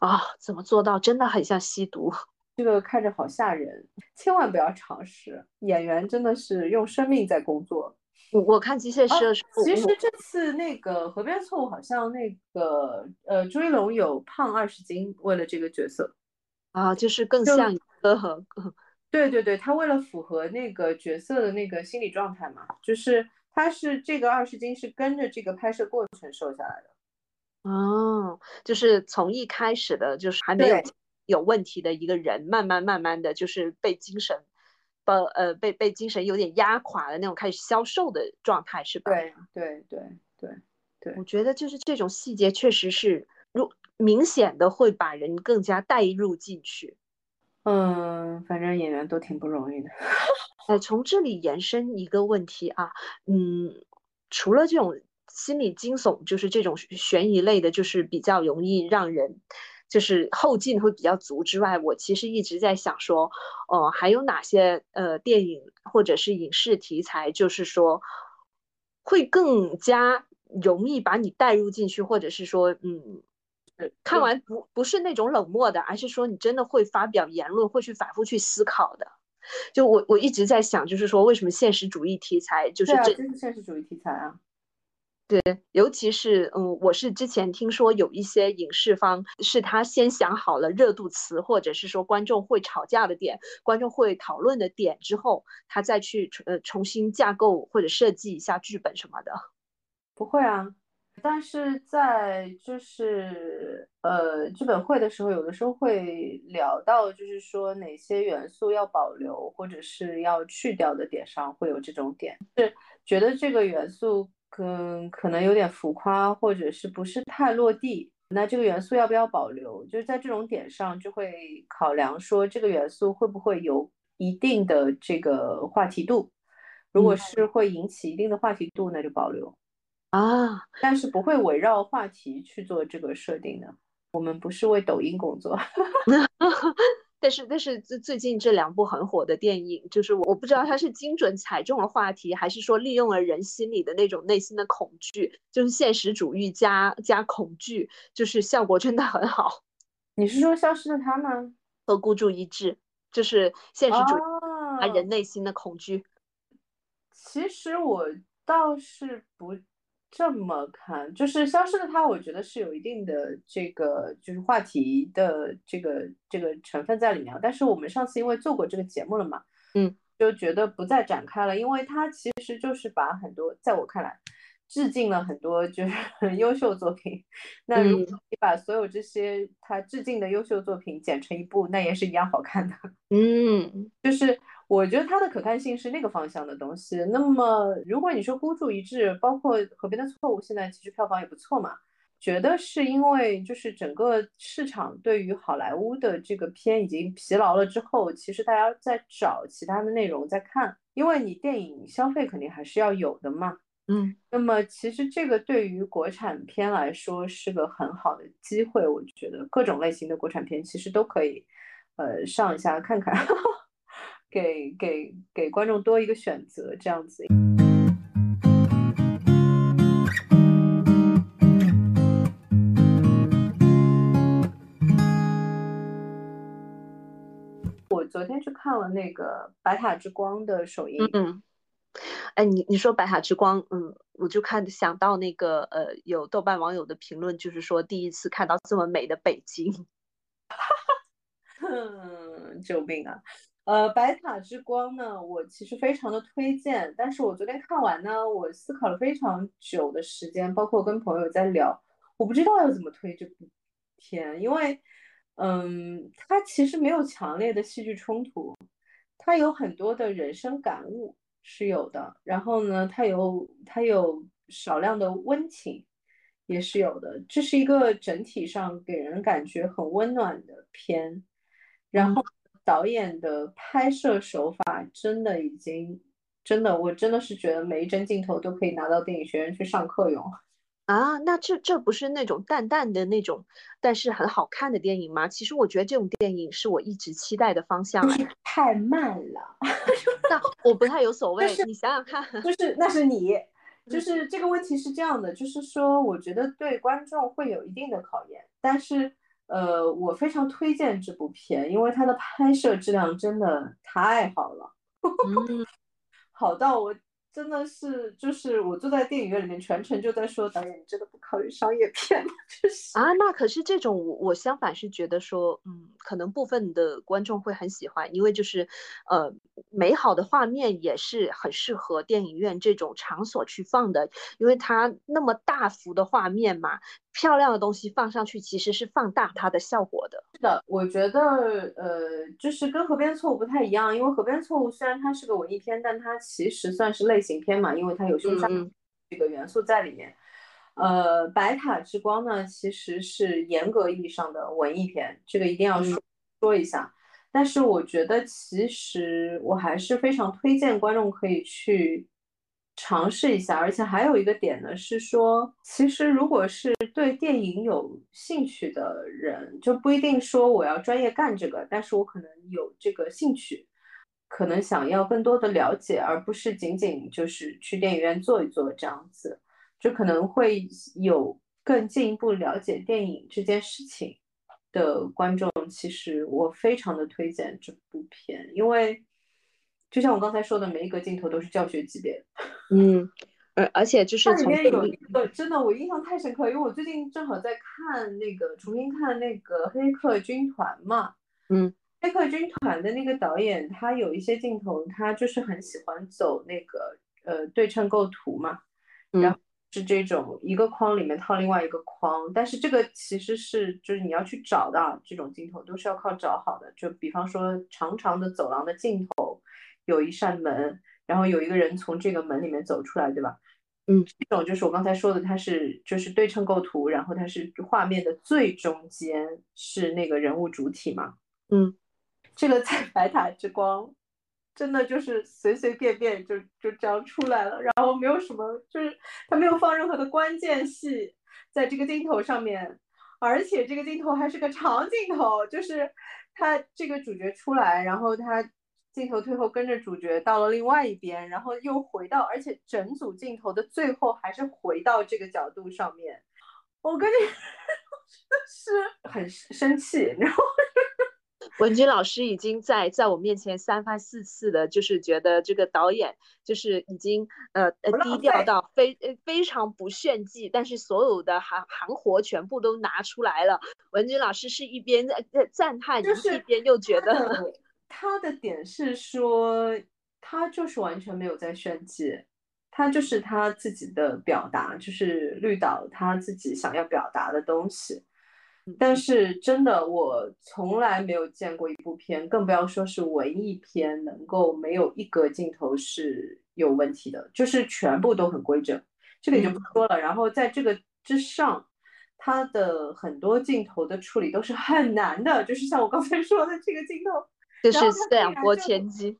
[0.00, 0.98] 啊，怎么做到？
[0.98, 2.10] 真的很像吸毒，
[2.56, 5.46] 这个看着好吓人，千万不要尝试。
[5.60, 7.96] 演员真的是用生命在工作。
[8.32, 16.16] 我我看机械师的时候，其实这次那个河边错误好像那个呃朱一龙有胖二十斤，为了这个角色
[16.74, 18.44] 啊，就是更像一个。
[19.10, 27.70] 对对对，他为了符合那个角色的那个心理状态嘛，就是他是这个二十斤是跟着这个拍摄过程瘦下来的。
[27.70, 30.76] 哦，就是从一开始的，就是还没有
[31.26, 34.36] 有问题的一个人，慢慢慢慢的就是被精神，
[35.04, 39.12] 被呃被被精神有点压垮的那种，开始消瘦的状态，是吧？
[39.12, 40.00] 对对对
[40.40, 40.50] 对
[40.98, 46.96] 对，我觉得就是这种细节确实是，如明显的会把人更加带入进去。
[47.64, 49.90] 嗯，反正演员都挺不容易的。
[50.68, 52.90] 呃， 从这里延伸一个问题啊，
[53.26, 53.84] 嗯，
[54.30, 55.00] 除了这种。
[55.30, 59.40] 心理惊悚就是这种悬疑类的，就是比较容易让人
[59.88, 63.32] 就是后劲会比较足之外，我其实一直在想说，
[63.66, 68.00] 呃，还有哪些呃电影或者是影视题材，就是说
[69.02, 70.24] 会更加
[70.62, 73.22] 容易把你带入进去，或者是说，嗯，
[74.02, 79.06] 看完不不是那种冷漠的，而是说你真的会发表言论，会去反复去思考的。
[79.74, 84.34] 就我我一直在想，就是说为什么现实主义题材就是这是现实主义题材啊。
[85.26, 85.40] 对，
[85.72, 99.32] 尤其是嗯，我是之前听说有一些影视方是他先想好了热度词，或者是说观众会吵架的点、观众会讨论的点之后，他再去呃重新架构或者设计一下剧本什么的。
[100.14, 100.68] 不会啊，
[101.26, 112.70] 但是在就是呃剧本会的时候，有的时候会聊到，就是说哪些元素要保留或者是要去掉的点上，会有这种点，是
[113.06, 119.82] 觉得这个元素可可能有点浮夸，或者是不是太落地，那这个元素要不要保留？
[119.86, 121.32] 就是在这种点上，就会
[121.70, 126.30] 考量说这个元素会不会有一定的这个话题度，
[126.92, 129.56] 如果是会引起一定的话题度，那就保留。
[130.14, 133.74] 啊，但是不会围绕话题去做这个设定的。
[134.12, 135.58] 我们不是为抖音工作，
[137.18, 149.64] 但是但是最最近这两部很火的电影，就是我我不知道它是精准踩中了话题，还是说利用了人心里的那种内心的恐惧，就是现实主义加加恐惧，就是效果真的很好。
[150.14, 151.52] 你是说消失的他吗？
[151.84, 152.78] 和孤注一掷，
[153.10, 154.20] 就是现实主义
[154.80, 156.04] 啊人内心的恐惧。
[157.10, 158.06] 其实我
[158.44, 159.58] 倒是不。
[160.16, 167.36] 这么看，就是消失的她，我觉得是有一定的这个就是话题的这个这个成分在里面。
[167.42, 169.42] 但是我们上次因为做过这个节目了嘛，
[169.74, 174.16] 嗯，就觉得不再展开了，因为它其实就是把很多在我看来
[174.68, 175.92] 致敬了很多就是
[176.38, 177.24] 优秀作品。
[177.66, 182.76] 那如果你把所有这些他致敬的优秀作品剪成一部，那也是一样好看的。
[183.10, 184.38] 嗯，就是。
[184.68, 186.96] 我觉得它的可看性是那个方向的东西。
[187.12, 191.70] 那么，如果你说孤注一掷，包括《河边的错误》，现在其实票房也不错嘛。
[192.20, 200.74] 觉得是因为就是整个市场对于好莱坞的这个片已经疲劳了之后，其实大家在找其他的内容在看。
[200.94, 203.58] 因为你电影消费肯定还是要有的嘛。
[203.88, 204.16] 嗯。
[204.30, 211.44] 那么其实这个对于国产片来说是个很好的机会，我觉得各种类型的国产片其实都可以，
[211.96, 213.14] 呃，上一下看看。
[214.34, 217.24] 给给给观众多一个选择，这样子。
[227.88, 230.98] 我昨天去看了那个《白塔之光》的首映。
[231.12, 231.40] 嗯，
[232.34, 239.72] 哎，你你说《白塔之光》，嗯，我就看想到那个呃，有豆瓣网友的评论，就是说第一次看到这么美的北京。
[240.48, 243.22] 哈哈，哼，救命啊！
[243.64, 251.82] 呃，白塔之光呢，我其实非常的推荐，但是我昨天看完呢，我思考了非常久的时间，包括跟朋友在聊，
[252.18, 253.48] 我不知道要怎么推这部
[253.96, 254.78] 片，因为，
[255.36, 258.54] 嗯，它其实没有强烈的戏剧冲突，
[259.16, 265.86] 它有很多的人生感悟是有的，然后呢，它有它有少量的温情
[266.44, 271.24] 也是有的，这是一个整体上给人感觉很温暖的片，
[271.90, 272.22] 然后。
[272.64, 276.00] 导演的拍摄手法真的已经，
[276.42, 280.24] 真的，我真的是觉得每一帧镜头都可以拿到电影学院去上课用
[280.86, 281.18] 啊！
[281.18, 283.44] 那这这不是那种淡淡的那种，
[283.80, 285.28] 但是很好看的电影吗？
[285.28, 288.06] 其实我觉得这种电影是我一直期待的方向。
[288.42, 289.40] 太慢了，
[290.30, 291.46] 那我不太有所谓。
[291.66, 293.34] 你想想看，就是那是你，
[293.90, 299.14] 就是这个问题是这样的，就是说我觉得对观众会有一定的考验，但是。
[299.46, 304.72] 呃，我非常推荐这部片，因为它的拍摄质量真的太好了，
[306.32, 306.94] 好到我。
[307.34, 312.32] 真的是，就是我坐在电影院里面，全程就在说导演，你真的不考虑商业片吗？
[312.62, 318.68] 就是啊，那可是这种我我相反是觉得说，嗯，可能部分的观众会很喜欢，因为就是，
[319.10, 319.34] 呃，
[319.68, 326.78] 美好的画面也是很适合电影院这种场所去放的，因为它那么大幅的画面嘛，
[327.14, 330.22] 漂亮的东西放上去其实是放大它的效果的。
[330.34, 331.20] 是的，我觉得
[331.76, 338.48] 呃，就是跟《河边错误》不太一样，因为《河边错误》虽然它是个文艺片，但它其实算是类型片嘛，因为它有凶杀
[339.08, 340.12] 这个元素在里面。
[340.74, 346.02] 呃，《白塔之光》呢，其实是严格意义上的文艺片，这个一定要说
[346.40, 346.92] 说一下。
[347.30, 352.08] 但是我觉得，其实我还是非常推荐观众可以去。
[352.76, 363.66] 尝试一下，而且还有一个点呢，是说，其实如果是对电影有兴趣的人，就不一定说我要专业干这个，但是我可能有这个兴趣，
[364.26, 369.40] 可能想要更多的了解，而不是仅仅就是去电影院坐一坐这样子，
[369.78, 370.66] 就可能会
[370.96, 374.16] 有更进一步了解电影这件事情
[374.72, 379.04] 的观众，其实我非常的推荐这部片，因为。
[379.94, 382.20] 就像我刚才说的，每一个镜头都是教学级别。
[382.74, 383.08] 嗯，
[383.54, 391.14] 而而且就是它里面有一个真的，我印象太深刻，因为我最近正好在看那个重新看那个《黑客军团》嘛。
[391.48, 391.70] 嗯，
[392.00, 398.58] 《黑客军团》的那个导演，他有一些镜头，他就是很喜欢走那个呃对称构图嘛。
[399.12, 399.38] 然后
[399.70, 406.72] 是这种一个框里面套另外一个框，但是这个其实是就是你要去找的这种镜头都是要靠找好的。
[406.76, 409.40] 就比方说长长的走廊的尽头
[409.86, 413.36] 有一扇门，然后有一个人从这个门里面走出来，对吧？
[413.86, 421.14] 嗯，这种就是我刚才说的，它是就是对称构图，然后它是画面的最中间是那个人物主体嘛。
[421.50, 421.76] 嗯，
[422.34, 423.94] 这个在白塔之光。
[424.56, 431.12] 真的就是随随便便就就这样出来了，然后没有什么，就是他没有放任何的关键戏
[431.50, 432.78] 在这个镜头上面，
[433.18, 435.90] 而且这个镜头还是个长镜头，就是
[436.34, 438.48] 他这个主角出来，然后他
[438.94, 446.22] 镜头退后跟着主角到了另外一边，然后又回到，而且整组镜头的最后还是回到这个角度上面，
[446.80, 448.70] 我跟你 真的是
[449.10, 450.42] 很生气，然后。
[451.58, 463.60] 文君老师已经在在我面前三番四次的，就是觉得这个导演就是已经呃呃低调到非呃非常不炫技，但是所有的行行活全部都拿出来了。
[463.92, 467.12] 文君老师是一边在赞叹，一边又觉得
[467.96, 469.70] 他的点是说
[470.20, 472.12] 他就是完全没有在炫技，
[472.72, 478.02] 他就是他自己的表达，就是绿岛他自己想要表达的东西。
[478.80, 488.82] 但是真的，我从来没有见过一部片，更不要说是文艺片，能够没有一格镜头是有问题的，就是全部都很规整，
[489.22, 490.00] 这个也就不说了。
[490.00, 491.64] 然后在这个之上，
[492.18, 497.24] 他的很多镜头的处理都是很难的，就是像我刚才说的这个镜头，
[497.70, 499.18] 就是两拨千机，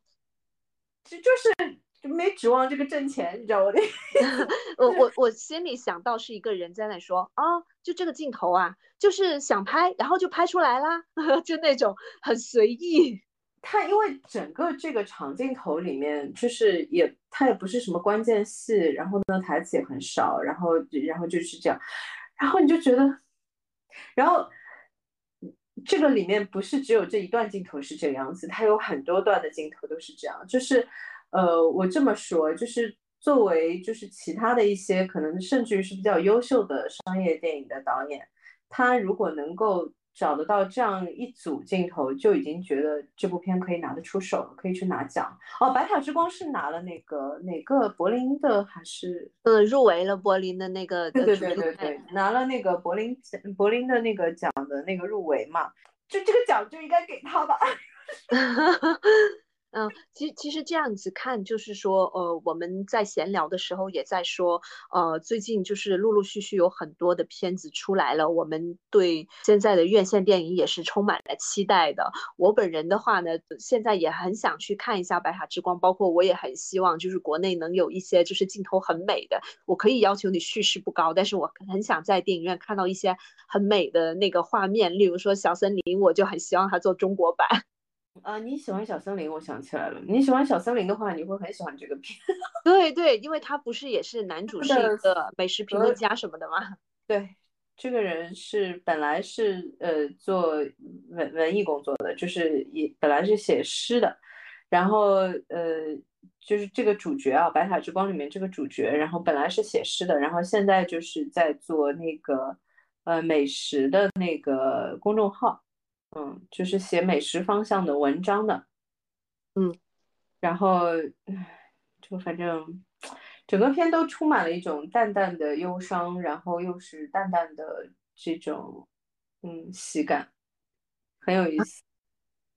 [1.04, 1.78] 就就是。
[2.04, 3.80] 就没指望这个挣钱，你知道我的？
[4.76, 7.42] 我我我心里想到是一个人在那说啊，
[7.82, 11.02] 就这个镜头啊，就是想拍，然后就拍出来啦，
[11.46, 13.22] 就那种很随意。
[13.62, 20.74] 他因为整个这个长镜头里面，就是也他也不是什么关键戏，然后呢台词也很少，然后
[21.06, 21.80] 然后就是这样，
[22.38, 23.18] 然后你就觉得，
[24.14, 24.46] 然后
[25.86, 30.86] 这个里面不是只有这一段镜头是这个样子，它有很多段的镜头都是这样，就是。
[31.30, 38.24] 呃，我这么说，就是作为就是其他的一些可能甚至于是比较优秀的商业电影的导演，
[38.68, 45.36] 他如果能够找得到这样一组镜头，就已经觉得这部片可以拿得出手了，可以去拿奖。
[45.60, 49.32] 哦，《白塔之光》是拿了那个哪个柏林的还是？
[49.42, 51.10] 呃，入围了柏林的那个。
[51.10, 53.16] 对对对对对，拿了那个柏林
[53.56, 55.70] 柏林的那个奖的那个入围嘛，
[56.08, 57.58] 就这个奖就应该给他吧。
[59.74, 64.62] 嗯，其其实这样子看，就是说，呃，我们在闲聊的时候也在说，
[64.92, 72.12] 呃，最近就是陆陆续续有很多的片子出来了，我们对现在的院线电影也是充满了期待的。
[72.36, 83.16] 我本人的话呢，现在也很想去看一下《白塔之光》，包括我也很希望就是国内能有一些就是镜头很美的，我可以要求你叙事不高，但是我很想在电影院看到一些
[83.48, 87.48] 很美的那个画面，例如说《小森林》，我就很希望它做中国版。
[88.24, 89.30] 啊，你喜欢小森林？
[89.30, 92.18] 我想起来了，你喜欢小森林的话，你会很喜欢这个片。
[92.64, 96.56] 对对，因为他不是也是男主是一个美食评论家什么的吗？
[97.06, 97.36] 对，
[97.76, 100.54] 这个人是本来是呃做
[101.10, 104.16] 文文艺工作的，就是也本来是写诗的，
[104.70, 105.16] 然后
[105.48, 105.94] 呃
[106.40, 112.56] 就是这个主角啊，《白塔之光》里面这个主角，然后本来是写诗的，然后现在就是在做那个
[113.04, 115.62] 呃美食的那个公众号。
[116.14, 118.66] 嗯，就是写美食方向的文章的，
[119.54, 119.74] 嗯，
[120.40, 120.82] 然后
[122.00, 122.84] 就反正
[123.46, 128.88] 整个片都充满了一种淡淡的忧伤，然后又是淡淡的这种
[129.42, 130.32] 嗯喜感，
[131.20, 131.82] 很有意思。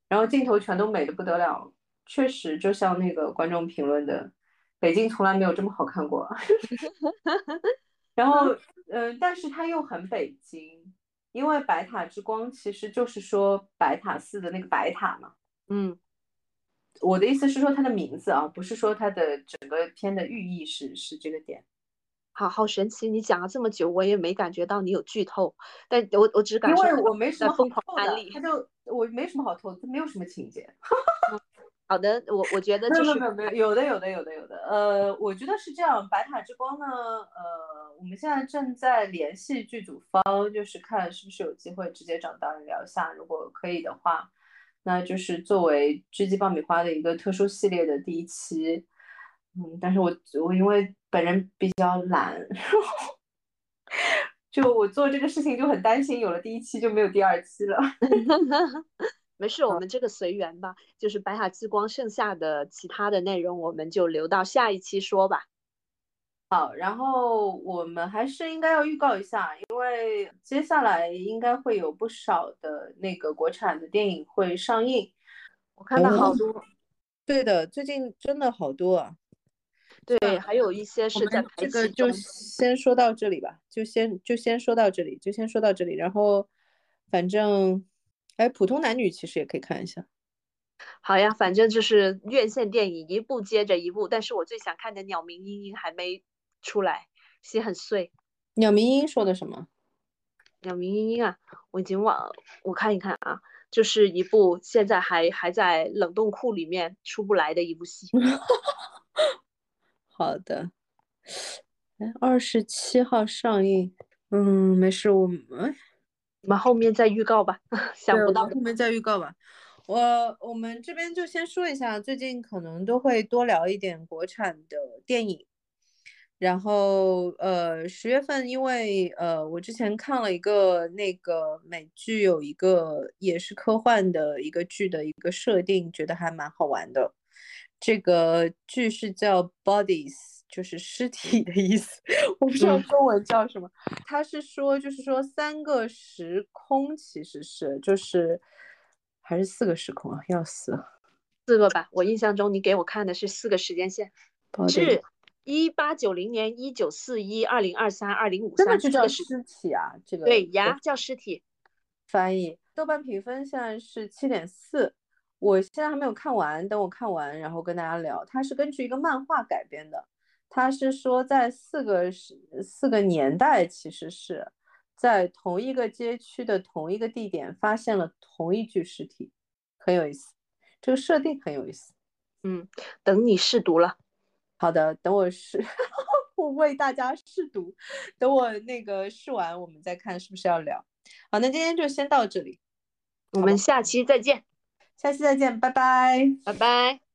[0.08, 1.72] 然后镜头全都美的不得了，
[2.06, 4.32] 确实就像那个观众评论的，
[4.78, 6.28] 北京从来没有这么好看过。
[8.14, 8.56] 然后
[8.90, 10.94] 嗯，但是它又很北京。
[11.38, 15.34] 因为白塔之光其实就是说白塔寺的那个白塔嘛，
[15.68, 15.96] 嗯，
[17.00, 21.64] 我的意思是说它的名字啊，不是说它的整个片的寓意是是这个点。
[22.32, 25.54] 好好神奇，你讲了这么久，我也没感觉到你有剧透，
[25.88, 30.68] 但我我只感因为我没什么好透的，他就我没什么好透，他没有什么情节。
[31.88, 40.22] 好的，我我觉得就是没有没有有的有的有的有的，呃，我觉得是这样，《白塔之光》呢，呃，我们现在正在联系剧组方，
[40.52, 44.30] 就是看是不是有机会直接找导演聊一下，如果可以的话，
[44.82, 48.84] 那就是作为《狙击爆米花》的一个特殊系列的第一期，
[49.56, 50.14] 嗯，但是我
[50.44, 52.38] 我因为本人比较懒，
[54.52, 57.78] 就我做这个事情就很担心，有了第一期就没有第二期了。
[59.38, 60.74] 没事，我们这个随缘吧。
[60.98, 65.44] 就是白塔之光剩下的其他的内容，我们就留到下一期说吧。
[66.50, 75.12] 好，然后我们还是应该要预告一下，因为接下来应该会有不少的那个国产的电影会上映。
[75.74, 76.64] 我看到好多，
[77.24, 79.14] 对的，最近真的好多啊。
[80.06, 85.94] 对，还有一些是在拍这个就先说到这里吧，就先就先说到这里，就先说到这里。
[85.94, 86.48] 然后，
[87.10, 87.84] 反正，
[88.38, 90.06] 哎，普通男女其实也可以看一下。
[91.00, 96.22] 好呀，反正就是院线电影一部接着一部，但是我最想看的《鸟鸣莺莺》还没
[96.62, 97.08] 出来，
[97.42, 98.12] 心很碎。
[98.54, 99.66] 鸟鸣莺说的什么？
[100.62, 101.38] 鸟鸣莺莺啊，
[101.72, 102.32] 我已经忘了，
[102.62, 108.06] 我看一看啊，就是一部现在还还在冷冻库里面出不来的一部戏。
[110.10, 110.70] 好的，
[111.98, 113.94] 哎，二十七号上映，
[114.30, 115.74] 嗯，没事，我们
[116.42, 117.58] 我们后面再预告吧，
[117.94, 119.34] 想不到后面再预告吧。
[119.86, 124.76] 我我们这边就先说一下，最近可能都会多聊一点国产的
[125.06, 125.44] 电影。
[126.38, 137.12] 然后，呃，十月份，因为呃，我之前看了一个那个美剧，有一个也是科幻的一个剧的一个设定，觉得还蛮好玩的。
[137.80, 140.14] 这个剧是叫 Bodies，
[140.48, 142.00] 就是尸体的意思，
[142.40, 143.70] 我不知道中文叫什么。
[144.06, 148.40] 他是说，就是说三个时空其实是就是
[149.20, 150.20] 还是四个时空啊？
[150.28, 150.78] 要死，
[151.46, 151.88] 四个吧？
[151.92, 154.10] 我印象中你给我看的是四个时间线，
[154.68, 155.02] 是
[155.44, 159.94] 一八九零年、一九四一、二零二三、二零五三，这个就叫尸体啊？
[160.06, 161.42] 这个对呀，叫尸体。
[162.06, 164.94] 翻译，豆瓣评分现在是七点四。
[165.40, 168.24] 我现在还没有看完，等我看完，然后跟大家聊。
[168.24, 170.08] 它是根据一个漫画改编的，
[170.50, 174.52] 它是说在四个时四个年代，其实是
[174.96, 179.30] 在同一个街区的同一个地点发现了同一具尸体，
[179.76, 180.34] 很有意思。
[180.80, 181.92] 这个设定很有意思。
[182.42, 182.68] 嗯，
[183.02, 183.96] 等你试读了。
[184.56, 185.64] 好的，等我试，
[186.36, 187.74] 我为大家试读。
[188.18, 190.84] 等我那个试完，我们再看是不是要聊。
[191.30, 192.58] 好，那今天就先到这里，
[193.32, 194.44] 我们下期再见。
[194.96, 197.07] 下期再见，拜拜，拜拜。